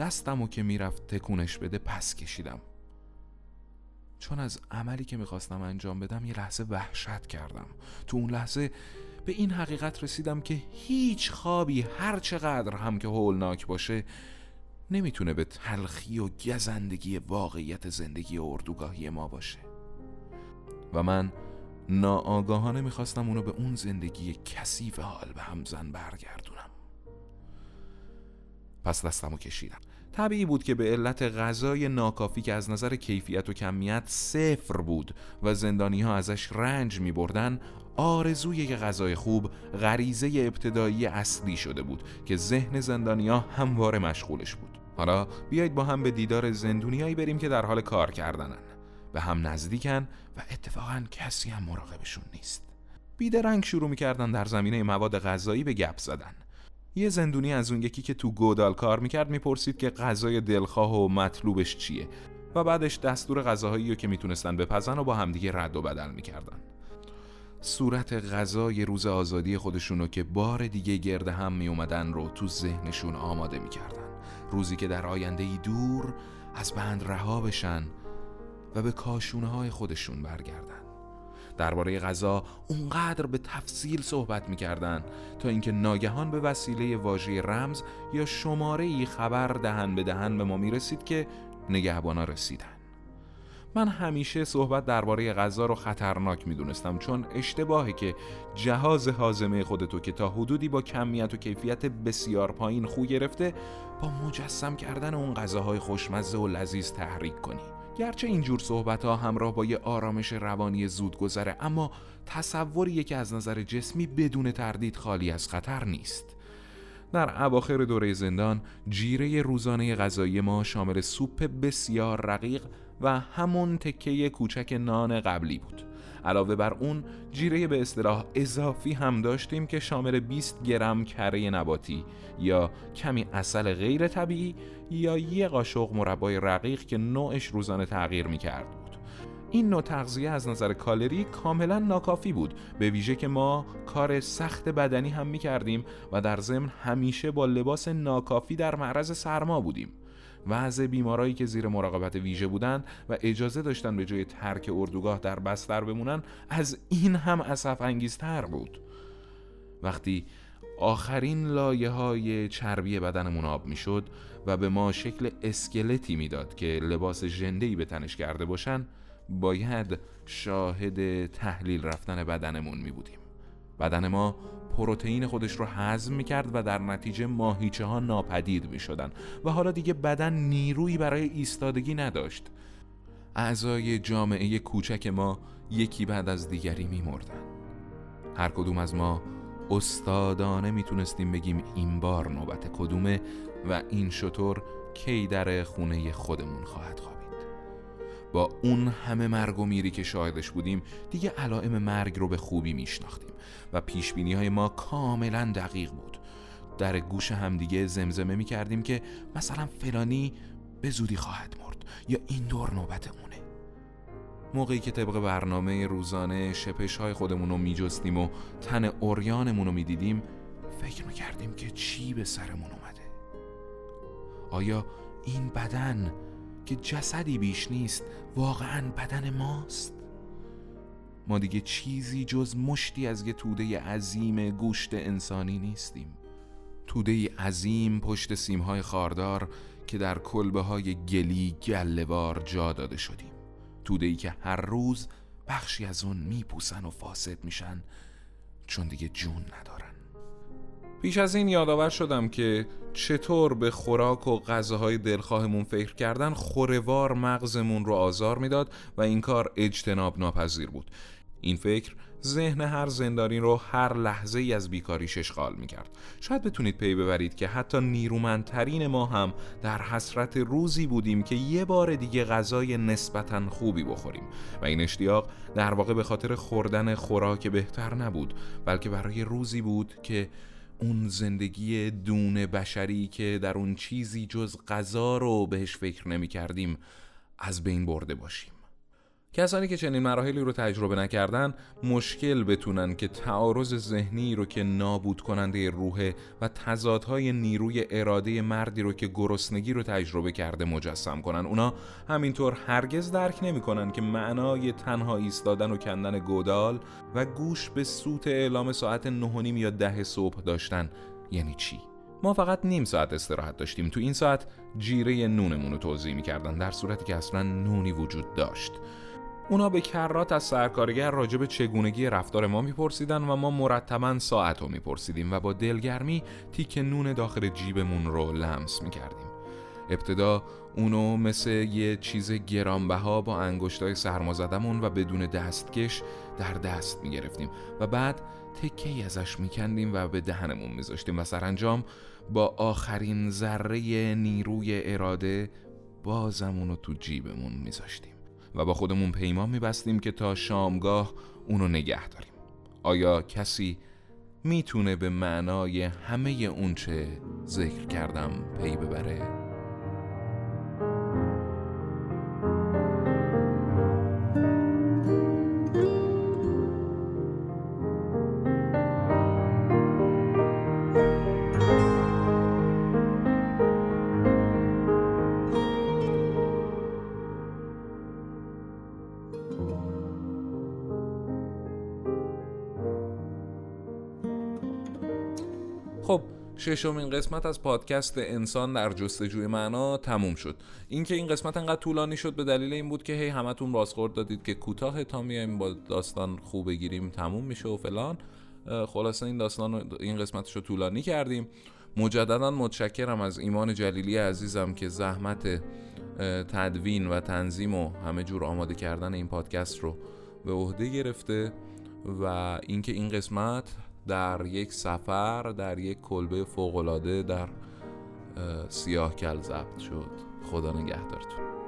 دستم 0.00 0.42
و 0.42 0.48
که 0.48 0.62
می‌رفت 0.62 1.06
تکونش 1.06 1.58
بده 1.58 1.78
پس 1.78 2.14
کشیدم. 2.14 2.60
چون 4.18 4.38
از 4.38 4.60
عملی 4.70 5.04
که 5.04 5.16
می‌خواستم 5.16 5.62
انجام 5.62 6.00
بدم 6.00 6.24
یه 6.24 6.38
لحظه 6.38 6.64
وحشت 6.64 7.26
کردم. 7.26 7.66
تو 8.06 8.16
اون 8.16 8.30
لحظه 8.30 8.70
به 9.26 9.32
این 9.32 9.50
حقیقت 9.50 10.04
رسیدم 10.04 10.40
که 10.40 10.62
هیچ 10.72 11.30
خوابی 11.30 11.82
هر 11.98 12.18
چقدر 12.18 12.76
هم 12.76 12.98
که 12.98 13.08
هولناک 13.08 13.66
باشه 13.66 14.04
نمی‌تونه 14.90 15.34
به 15.34 15.44
تلخی 15.44 16.18
و 16.18 16.28
گزندگی 16.28 17.18
واقعیت 17.18 17.90
زندگی 17.90 18.38
اردوگاهی 18.38 19.10
ما 19.10 19.28
باشه. 19.28 19.58
و 20.92 21.02
من 21.02 21.32
ناآگاهانه 21.88 22.80
می‌خواستم 22.80 23.28
اونو 23.28 23.42
به 23.42 23.50
اون 23.50 23.74
زندگی 23.74 24.32
کثیف 24.44 24.98
حال 24.98 25.32
به 25.34 25.42
همزن 25.42 25.92
برگردونم. 25.92 26.70
پس 28.84 29.04
دستمو 29.04 29.38
کشیدم. 29.38 29.80
طبیعی 30.12 30.44
بود 30.44 30.64
که 30.64 30.74
به 30.74 30.84
علت 30.84 31.22
غذای 31.22 31.88
ناکافی 31.88 32.42
که 32.42 32.54
از 32.54 32.70
نظر 32.70 32.96
کیفیت 32.96 33.48
و 33.48 33.52
کمیت 33.52 34.02
صفر 34.06 34.76
بود 34.76 35.14
و 35.42 35.54
زندانی 35.54 36.02
ها 36.02 36.16
ازش 36.16 36.52
رنج 36.52 37.00
می 37.00 37.12
بردن 37.12 37.60
آرزوی 37.96 38.56
یک 38.56 38.72
غذای 38.72 39.14
خوب 39.14 39.50
غریزه 39.80 40.30
ابتدایی 40.36 41.06
اصلی 41.06 41.56
شده 41.56 41.82
بود 41.82 42.02
که 42.26 42.36
ذهن 42.36 42.80
زندانیا 42.80 43.38
همواره 43.40 43.98
مشغولش 43.98 44.54
بود. 44.54 44.78
حالا 44.96 45.24
بیایید 45.50 45.74
با 45.74 45.84
هم 45.84 46.02
به 46.02 46.10
دیدار 46.10 46.52
زندونیایی 46.52 47.14
بریم 47.14 47.38
که 47.38 47.48
در 47.48 47.66
حال 47.66 47.80
کار 47.80 48.10
کردنن. 48.10 48.58
به 49.12 49.20
هم 49.20 49.46
نزدیکن 49.46 50.08
و 50.36 50.40
اتفاقا 50.52 51.04
کسی 51.10 51.50
هم 51.50 51.62
مراقبشون 51.62 52.24
نیست. 52.34 52.62
بیدرنگ 53.16 53.64
شروع 53.64 53.90
می‌کردن 53.90 54.32
در 54.32 54.44
زمینه 54.44 54.82
مواد 54.82 55.18
غذایی 55.18 55.64
به 55.64 55.72
گپ 55.72 55.98
زدن. 55.98 56.34
یه 56.94 57.08
زندونی 57.08 57.52
از 57.52 57.70
اون 57.72 57.82
یکی 57.82 58.02
که 58.02 58.14
تو 58.14 58.30
گودال 58.30 58.74
کار 58.74 59.00
می‌کرد 59.00 59.30
می‌پرسید 59.30 59.76
که 59.76 59.90
غذای 59.90 60.40
دلخواه 60.40 60.94
و 60.94 61.08
مطلوبش 61.08 61.76
چیه 61.76 62.08
و 62.54 62.64
بعدش 62.64 62.98
دستور 62.98 63.42
غذاهایی 63.42 63.88
رو 63.88 63.94
که 63.94 64.08
می‌تونستن 64.08 64.56
بپزن 64.56 64.98
و 64.98 65.04
با 65.04 65.14
همدیگه 65.14 65.52
رد 65.52 65.76
و 65.76 65.82
بدل 65.82 66.10
می‌کردن. 66.10 66.60
صورت 67.60 68.12
غذای 68.12 68.84
روز 68.84 69.06
آزادی 69.06 69.58
خودشونو 69.58 70.06
که 70.06 70.22
بار 70.22 70.66
دیگه 70.66 70.96
گرد 70.96 71.28
هم 71.28 71.52
می 71.52 71.68
اومدن 71.68 72.12
رو 72.12 72.28
تو 72.28 72.48
ذهنشون 72.48 73.16
آماده 73.16 73.58
می‌کردن. 73.58 74.04
روزی 74.50 74.76
که 74.76 74.88
در 74.88 75.06
آینده 75.06 75.42
ای 75.42 75.58
دور 75.62 76.14
از 76.54 76.72
بند 76.72 77.04
رها 77.04 77.40
بشن 77.40 77.82
و 78.74 78.82
به 78.82 78.92
کاشونه 78.92 79.46
های 79.46 79.70
خودشون 79.70 80.22
برگردن. 80.22 80.79
درباره 81.60 81.98
غذا 81.98 82.44
اونقدر 82.68 83.26
به 83.26 83.38
تفصیل 83.38 84.02
صحبت 84.02 84.48
می‌کردن 84.48 85.04
تا 85.38 85.48
اینکه 85.48 85.72
ناگهان 85.72 86.30
به 86.30 86.40
وسیله 86.40 86.96
واژه 86.96 87.42
رمز 87.42 87.82
یا 88.12 88.24
شماره 88.24 88.84
ای 88.84 89.06
خبر 89.06 89.48
دهن 89.48 89.94
به 89.94 90.02
دهن 90.02 90.38
به 90.38 90.44
ما 90.44 90.56
می‌رسید 90.56 91.04
که 91.04 91.26
نگهبانا 91.70 92.24
رسیدن. 92.24 92.66
من 93.74 93.88
همیشه 93.88 94.44
صحبت 94.44 94.86
درباره 94.86 95.32
غذا 95.32 95.66
رو 95.66 95.74
خطرناک 95.74 96.48
می‌دونستم 96.48 96.98
چون 96.98 97.26
اشتباهه 97.34 97.92
که 97.92 98.14
جهاز 98.54 99.08
حازمه 99.08 99.64
خودتو 99.64 100.00
که 100.00 100.12
تا 100.12 100.28
حدودی 100.28 100.68
با 100.68 100.82
کمیت 100.82 101.34
و 101.34 101.36
کیفیت 101.36 101.86
بسیار 101.86 102.52
پایین 102.52 102.86
خو 102.86 103.04
گرفته 103.04 103.54
با 104.02 104.10
مجسم 104.26 104.76
کردن 104.76 105.14
اون 105.14 105.34
غذاهای 105.34 105.78
خوشمزه 105.78 106.38
و 106.38 106.46
لذیذ 106.46 106.92
تحریک 106.92 107.40
کنی. 107.40 107.79
گرچه 108.00 108.26
اینجور 108.26 108.58
صحبت 108.58 109.04
ها 109.04 109.16
همراه 109.16 109.54
با 109.54 109.64
یه 109.64 109.78
آرامش 109.78 110.32
روانی 110.32 110.88
زود 110.88 111.18
گذره 111.18 111.56
اما 111.60 111.90
تصوریه 112.26 113.04
که 113.04 113.16
از 113.16 113.34
نظر 113.34 113.62
جسمی 113.62 114.06
بدون 114.06 114.52
تردید 114.52 114.96
خالی 114.96 115.30
از 115.30 115.48
خطر 115.48 115.84
نیست. 115.84 116.36
در 117.12 117.42
اواخر 117.44 117.76
دوره 117.76 118.12
زندان 118.12 118.62
جیره 118.88 119.42
روزانه 119.42 119.94
غذایی 119.94 120.40
ما 120.40 120.64
شامل 120.64 121.00
سوپ 121.00 121.50
بسیار 121.62 122.26
رقیق 122.26 122.62
و 123.00 123.20
همون 123.20 123.78
تکه 123.78 124.30
کوچک 124.30 124.78
نان 124.80 125.20
قبلی 125.20 125.58
بود. 125.58 125.89
علاوه 126.24 126.56
بر 126.56 126.74
اون 126.74 127.04
جیره 127.32 127.66
به 127.66 127.80
اصطلاح 127.80 128.24
اضافی 128.34 128.92
هم 128.92 129.22
داشتیم 129.22 129.66
که 129.66 129.80
شامل 129.80 130.20
20 130.20 130.62
گرم 130.62 131.04
کره 131.04 131.50
نباتی 131.50 132.04
یا 132.38 132.70
کمی 132.96 133.26
اصل 133.32 133.74
غیر 133.74 134.08
طبیعی 134.08 134.54
یا 134.90 135.18
یه 135.18 135.48
قاشق 135.48 135.92
مربای 135.92 136.40
رقیق 136.40 136.80
که 136.80 136.98
نوعش 136.98 137.46
روزانه 137.46 137.86
تغییر 137.86 138.26
می 138.26 138.38
کرد 138.38 138.70
بود. 138.70 138.90
این 139.50 139.68
نوع 139.68 139.82
تغذیه 139.82 140.30
از 140.30 140.48
نظر 140.48 140.72
کالری 140.72 141.24
کاملا 141.24 141.78
ناکافی 141.78 142.32
بود 142.32 142.54
به 142.78 142.90
ویژه 142.90 143.14
که 143.14 143.28
ما 143.28 143.66
کار 143.86 144.20
سخت 144.20 144.68
بدنی 144.68 145.08
هم 145.08 145.26
می 145.26 145.38
کردیم 145.38 145.84
و 146.12 146.20
در 146.20 146.40
ضمن 146.40 146.72
همیشه 146.82 147.30
با 147.30 147.46
لباس 147.46 147.88
ناکافی 147.88 148.56
در 148.56 148.76
معرض 148.76 149.18
سرما 149.18 149.60
بودیم. 149.60 149.88
وضع 150.46 150.86
بیمارایی 150.86 151.34
که 151.34 151.46
زیر 151.46 151.68
مراقبت 151.68 152.16
ویژه 152.16 152.46
بودند 152.46 152.84
و 153.08 153.18
اجازه 153.22 153.62
داشتن 153.62 153.96
به 153.96 154.04
جای 154.04 154.24
ترک 154.24 154.70
اردوگاه 154.72 155.18
در 155.18 155.40
بستر 155.40 155.84
بمونن 155.84 156.22
از 156.50 156.78
این 156.88 157.16
هم 157.16 157.40
اصف 157.40 157.80
انگیزتر 157.80 158.44
بود. 158.44 158.80
وقتی 159.82 160.26
آخرین 160.78 161.46
لایه 161.46 161.90
های 161.90 162.48
چربی 162.48 163.00
بدنمون 163.00 163.44
آب 163.44 163.66
می‌شد 163.66 164.08
و 164.46 164.56
به 164.56 164.68
ما 164.68 164.92
شکل 164.92 165.30
اسکلتی 165.42 166.16
می‌داد 166.16 166.54
که 166.54 166.66
لباس 166.66 167.24
ژنده‌ای 167.24 167.76
به 167.76 167.84
تنش 167.84 168.16
کرده 168.16 168.44
باشن 168.44 168.86
باید 169.28 169.98
شاهد 170.26 171.26
تحلیل 171.26 171.84
رفتن 171.84 172.24
بدنمون 172.24 172.78
می 172.78 172.90
بودیم 172.90 173.18
بدن 173.80 174.08
ما 174.08 174.36
پروتئین 174.76 175.26
خودش 175.26 175.52
رو 175.52 175.64
هضم 175.64 176.14
می‌کرد 176.14 176.50
و 176.54 176.62
در 176.62 176.78
نتیجه 176.78 177.26
ماهیچه 177.26 177.84
ها 177.84 178.00
ناپدید 178.00 178.70
می‌شدن 178.70 179.10
و 179.44 179.50
حالا 179.50 179.70
دیگه 179.70 179.94
بدن 179.94 180.32
نیرویی 180.32 180.98
برای 180.98 181.22
ایستادگی 181.22 181.94
نداشت. 181.94 182.50
اعضای 183.36 183.98
جامعه 183.98 184.58
کوچک 184.58 185.06
ما 185.06 185.38
یکی 185.70 186.06
بعد 186.06 186.28
از 186.28 186.48
دیگری 186.48 186.84
میمردن. 186.84 187.40
هر 188.36 188.48
کدوم 188.48 188.78
از 188.78 188.94
ما 188.94 189.22
استادانه 189.70 190.70
می‌تونستیم 190.70 191.32
بگیم 191.32 191.62
این 191.74 192.00
بار 192.00 192.30
نوبت 192.30 192.70
کدومه 192.72 193.20
و 193.70 193.82
این 193.90 194.10
شطور 194.10 194.62
کی 194.94 195.26
در 195.26 195.62
خونه 195.62 196.12
خودمون 196.12 196.64
خواهد 196.64 197.00
خوابید 197.00 197.19
با 198.32 198.48
اون 198.62 198.88
همه 198.88 199.26
مرگ 199.26 199.58
و 199.58 199.66
میری 199.66 199.90
که 199.90 200.02
شاهدش 200.02 200.50
بودیم 200.50 200.82
دیگه 201.10 201.30
علائم 201.30 201.78
مرگ 201.78 202.18
رو 202.18 202.28
به 202.28 202.36
خوبی 202.36 202.72
میشناختیم 202.72 203.30
و 203.72 203.80
پیش 203.80 204.12
های 204.12 204.48
ما 204.48 204.68
کاملا 204.68 205.52
دقیق 205.54 205.90
بود. 205.90 206.16
در 206.78 207.00
گوش 207.00 207.32
همدیگه 207.32 207.86
زمزمه 207.86 208.36
می 208.36 208.44
کردیم 208.44 208.82
که 208.82 209.02
مثلا 209.36 209.66
فلانی 209.66 210.32
به 210.80 210.90
زودی 210.90 211.16
خواهد 211.16 211.56
مرد 211.64 211.84
یا 212.08 212.18
این 212.26 212.44
دور 212.44 212.74
نوبتمونه 212.74 213.20
موقعی 214.54 214.78
که 214.78 214.90
طبق 214.90 215.20
برنامه 215.20 215.86
روزانه 215.86 216.52
شپش 216.52 216.96
های 216.96 217.12
خودمون 217.12 217.48
رو 217.48 217.58
می 217.58 217.74
جستیم 217.74 218.16
و 218.18 218.28
تن 218.60 218.84
اوریانمون 218.84 219.66
رو 219.66 219.72
می 219.72 219.84
دیدیم 219.84 220.22
فکر 220.80 221.04
می 221.04 221.12
کردیم 221.12 221.54
که 221.54 221.70
چی 221.70 222.14
به 222.14 222.24
سرمون 222.24 222.70
اومده. 222.70 223.00
آیا 224.50 224.86
این 225.24 225.48
بدن 225.48 226.12
که 226.66 226.76
جسدی 226.76 227.38
بیش 227.38 227.70
نیست 227.70 228.04
واقعا 228.36 228.90
بدن 228.90 229.30
ماست. 229.30 229.94
ما 231.28 231.38
دیگه 231.38 231.60
چیزی 231.60 232.24
جز 232.24 232.56
مشتی 232.56 233.06
از 233.06 233.26
یه 233.26 233.32
توده 233.32 233.80
عظیم 233.80 234.50
گوشت 234.50 234.94
انسانی 234.94 235.58
نیستیم. 235.58 236.14
توده 236.86 237.34
عظیم 237.36 238.00
پشت 238.00 238.34
سیمهای 238.34 238.82
خاردار 238.82 239.48
که 239.86 239.98
در 239.98 240.18
کلبه 240.18 240.60
های 240.60 240.94
گلی 240.94 241.56
گلوار 241.62 242.42
جا 242.44 242.72
داده 242.72 242.96
شدیم. 242.96 243.32
توده 243.84 244.06
ای 244.06 244.16
که 244.16 244.34
هر 244.40 244.60
روز 244.60 245.08
بخشی 245.48 245.84
از 245.84 246.04
اون 246.04 246.16
میپوسن 246.16 246.84
و 246.84 246.90
فاسد 246.90 247.44
میشن 247.44 247.82
چون 248.66 248.88
دیگه 248.88 249.08
جون 249.08 249.44
ندارن. 249.60 249.89
پیش 251.02 251.18
از 251.18 251.34
این 251.34 251.48
یادآور 251.48 251.88
شدم 251.88 252.28
که 252.28 252.66
چطور 252.92 253.54
به 253.54 253.70
خوراک 253.70 254.26
و 254.26 254.38
غذاهای 254.38 254.98
دلخواهمون 254.98 255.64
فکر 255.64 255.94
کردن 255.94 256.34
خوروار 256.34 257.12
مغزمون 257.12 257.84
رو 257.84 257.94
آزار 257.94 258.38
می‌داد 258.38 258.72
و 258.96 259.02
این 259.02 259.20
کار 259.20 259.52
اجتناب 259.56 260.18
ناپذیر 260.18 260.70
بود 260.70 260.90
این 261.40 261.56
فکر 261.56 261.94
ذهن 262.24 262.60
هر 262.60 262.86
زندانی 262.86 263.38
رو 263.38 263.56
هر 263.56 263.96
لحظه 263.96 264.38
ای 264.38 264.52
از 264.52 264.70
بیکاریش 264.70 265.18
اشغال 265.18 265.54
می 265.58 265.66
کرد. 265.66 265.88
شاید 266.20 266.42
بتونید 266.42 266.76
پی 266.76 266.94
ببرید 266.94 267.34
که 267.34 267.46
حتی 267.46 267.80
نیرومندترین 267.80 268.86
ما 268.86 269.06
هم 269.06 269.34
در 269.62 269.82
حسرت 269.82 270.36
روزی 270.36 270.86
بودیم 270.86 271.22
که 271.22 271.34
یه 271.34 271.64
بار 271.64 271.94
دیگه 271.96 272.24
غذای 272.24 272.76
نسبتا 272.76 273.50
خوبی 273.50 273.84
بخوریم 273.84 274.24
و 274.62 274.64
این 274.64 274.80
اشتیاق 274.80 275.28
در 275.54 275.74
واقع 275.74 275.94
به 275.94 276.02
خاطر 276.02 276.34
خوردن 276.34 276.94
خوراک 276.94 277.48
بهتر 277.48 277.94
نبود 277.94 278.34
بلکه 278.64 278.88
برای 278.88 279.24
روزی 279.24 279.62
بود 279.62 279.94
که 280.02 280.28
اون 280.82 281.08
زندگی 281.08 281.90
دون 281.90 282.46
بشری 282.46 283.06
که 283.06 283.38
در 283.42 283.58
اون 283.58 283.74
چیزی 283.74 284.26
جز 284.26 284.56
غذا 284.68 285.16
رو 285.18 285.46
بهش 285.46 285.76
فکر 285.76 286.08
نمی 286.08 286.28
کردیم 286.28 286.76
از 287.38 287.64
بین 287.64 287.86
برده 287.86 288.14
باشیم. 288.14 288.52
کسانی 289.32 289.68
که 289.68 289.76
چنین 289.76 290.02
مراحلی 290.02 290.40
رو 290.40 290.52
تجربه 290.52 290.96
نکردن 290.96 291.54
مشکل 291.82 292.44
بتونن 292.44 292.94
که 292.94 293.08
تعارض 293.08 293.74
ذهنی 293.74 294.34
رو 294.34 294.44
که 294.44 294.62
نابود 294.62 295.20
کننده 295.20 295.70
روحه 295.70 296.14
و 296.40 296.48
تضادهای 296.48 297.32
نیروی 297.32 297.84
اراده 297.90 298.42
مردی 298.42 298.82
رو 298.82 298.92
که 298.92 299.06
گرسنگی 299.06 299.72
رو 299.72 299.82
تجربه 299.82 300.32
کرده 300.32 300.64
مجسم 300.64 301.22
کنن. 301.22 301.46
اونا 301.46 301.74
همینطور 302.08 302.58
هرگز 302.66 303.12
درک 303.12 303.38
نمی‌کنن 303.42 303.90
که 303.90 304.02
معنای 304.02 304.72
تنها 304.72 305.16
ایستادن 305.16 305.70
و 305.70 305.76
کندن 305.76 306.18
گودال 306.18 306.80
و 307.14 307.24
گوش 307.24 307.70
به 307.70 307.84
سوت 307.84 308.26
اعلام 308.26 308.72
ساعت 308.72 309.06
نهونیم 309.06 309.56
یا 309.56 309.70
ده 309.70 310.04
صبح 310.04 310.40
داشتن 310.40 310.90
یعنی 311.30 311.54
چی؟ 311.54 311.80
ما 312.22 312.34
فقط 312.34 312.64
نیم 312.64 312.84
ساعت 312.84 313.12
استراحت 313.12 313.56
داشتیم. 313.56 313.88
تو 313.88 314.00
این 314.00 314.12
ساعت 314.12 314.46
جیره 314.78 315.28
نونمون 315.28 315.72
رو 315.72 315.78
توضیح 315.78 316.14
می‌کردن 316.14 316.58
در 316.58 316.70
صورتی 316.70 317.04
که 317.04 317.16
اصلا 317.16 317.42
نونی 317.42 317.92
وجود 317.92 318.34
داشت. 318.34 318.72
اونا 319.50 319.68
به 319.68 319.80
کرات 319.80 320.32
از 320.32 320.42
سرکارگر 320.42 321.10
راجع 321.10 321.38
به 321.38 321.46
چگونگی 321.46 322.06
رفتار 322.06 322.46
ما 322.46 322.62
میپرسیدن 322.62 323.22
و 323.22 323.36
ما 323.36 323.50
مرتبا 323.50 324.18
ساعت 324.18 324.60
رو 324.60 324.68
میپرسیدیم 324.68 325.32
و 325.32 325.40
با 325.40 325.52
دلگرمی 325.52 326.22
تیک 326.52 326.78
نون 326.78 327.12
داخل 327.12 327.48
جیبمون 327.48 328.06
رو 328.06 328.32
لمس 328.32 328.82
می‌کردیم. 328.82 329.28
ابتدا 329.90 330.42
اونو 330.76 331.16
مثل 331.16 331.50
یه 331.50 331.96
چیز 331.96 332.32
گرانبها 332.32 333.20
با 333.20 333.40
انگشتای 333.40 333.94
سرمازدمون 333.94 334.84
و 334.84 334.90
بدون 334.90 335.26
دستکش 335.26 336.02
در 336.38 336.52
دست 336.52 337.02
می‌گرفتیم 337.02 337.50
و 337.80 337.86
بعد 337.86 338.20
تکه 338.62 339.04
ازش 339.04 339.40
میکندیم 339.40 339.94
و 339.94 340.08
به 340.08 340.20
دهنمون 340.20 340.70
میذاشتیم 340.70 341.18
و 341.18 341.24
سرانجام 341.24 341.84
با 342.32 342.54
آخرین 342.56 343.30
ذره 343.30 343.78
نیروی 344.14 344.92
اراده 344.92 345.50
بازمون 346.04 346.68
رو 346.68 346.76
تو 346.76 346.92
جیبمون 346.92 347.52
میذاشتیم. 347.64 348.09
و 348.54 348.64
با 348.64 348.74
خودمون 348.74 349.12
پیمان 349.12 349.50
میبستیم 349.50 350.00
که 350.00 350.12
تا 350.12 350.34
شامگاه 350.34 351.14
اونو 351.48 351.68
نگه 351.68 352.08
داریم 352.08 352.32
آیا 352.82 353.22
کسی 353.22 353.78
می‌تونه 354.44 354.96
به 354.96 355.08
معنای 355.08 355.82
همه 355.82 356.30
اونچه 356.30 357.08
ذکر 357.46 357.86
کردم 357.86 358.30
پی 358.62 358.76
ببره؟ 358.76 359.39
ششمین 386.60 387.10
قسمت 387.10 387.46
از 387.46 387.62
پادکست 387.62 388.18
انسان 388.18 388.72
در 388.72 388.92
جستجوی 388.92 389.46
معنا 389.46 389.96
تموم 389.96 390.34
شد. 390.34 390.56
اینکه 390.88 391.14
این 391.14 391.26
قسمت 391.26 391.56
انقدر 391.56 391.80
طولانی 391.80 392.16
شد 392.16 392.34
به 392.34 392.44
دلیل 392.44 392.72
این 392.72 392.88
بود 392.88 393.02
که 393.02 393.12
هی 393.12 393.28
همتون 393.28 393.72
بازخورد 393.72 394.12
دادید 394.12 394.42
که 394.42 394.54
کوتاه 394.54 395.04
تا 395.04 395.22
میایم 395.22 395.58
با 395.58 395.70
داستان 395.70 396.36
خوب 396.36 396.66
بگیریم 396.66 397.10
تموم 397.10 397.44
میشه 397.44 397.68
و 397.68 397.76
فلان. 397.76 398.18
خلاصه 398.86 399.26
این 399.26 399.38
داستان 399.38 399.90
این 400.00 400.18
قسمتش 400.18 400.56
رو 400.56 400.62
طولانی 400.62 401.02
کردیم. 401.02 401.48
مجددا 401.96 402.50
متشکرم 402.50 403.20
از 403.20 403.38
ایمان 403.38 403.74
جلیلی 403.74 404.16
عزیزم 404.16 404.74
که 404.74 404.88
زحمت 404.88 405.62
تدوین 406.48 407.06
و 407.06 407.20
تنظیم 407.20 407.74
و 407.74 407.90
همه 407.90 408.24
جور 408.24 408.44
آماده 408.44 408.74
کردن 408.74 409.14
این 409.14 409.28
پادکست 409.28 409.78
رو 409.78 409.96
به 410.44 410.52
عهده 410.52 410.88
گرفته 410.88 411.52
و 412.20 412.24
اینکه 412.66 412.92
این 412.92 413.08
قسمت 413.08 413.76
در 414.06 414.46
یک 414.46 414.72
سفر 414.72 415.42
در 415.42 415.78
یک 415.78 416.00
کلبه 416.00 416.44
فوقالعاده 416.44 417.22
در 417.22 417.48
سیاه 418.68 419.14
کل 419.16 419.40
ضبط 419.40 419.78
شد. 419.78 420.10
خدا 420.50 420.72
نگهدارتون. 420.72 421.59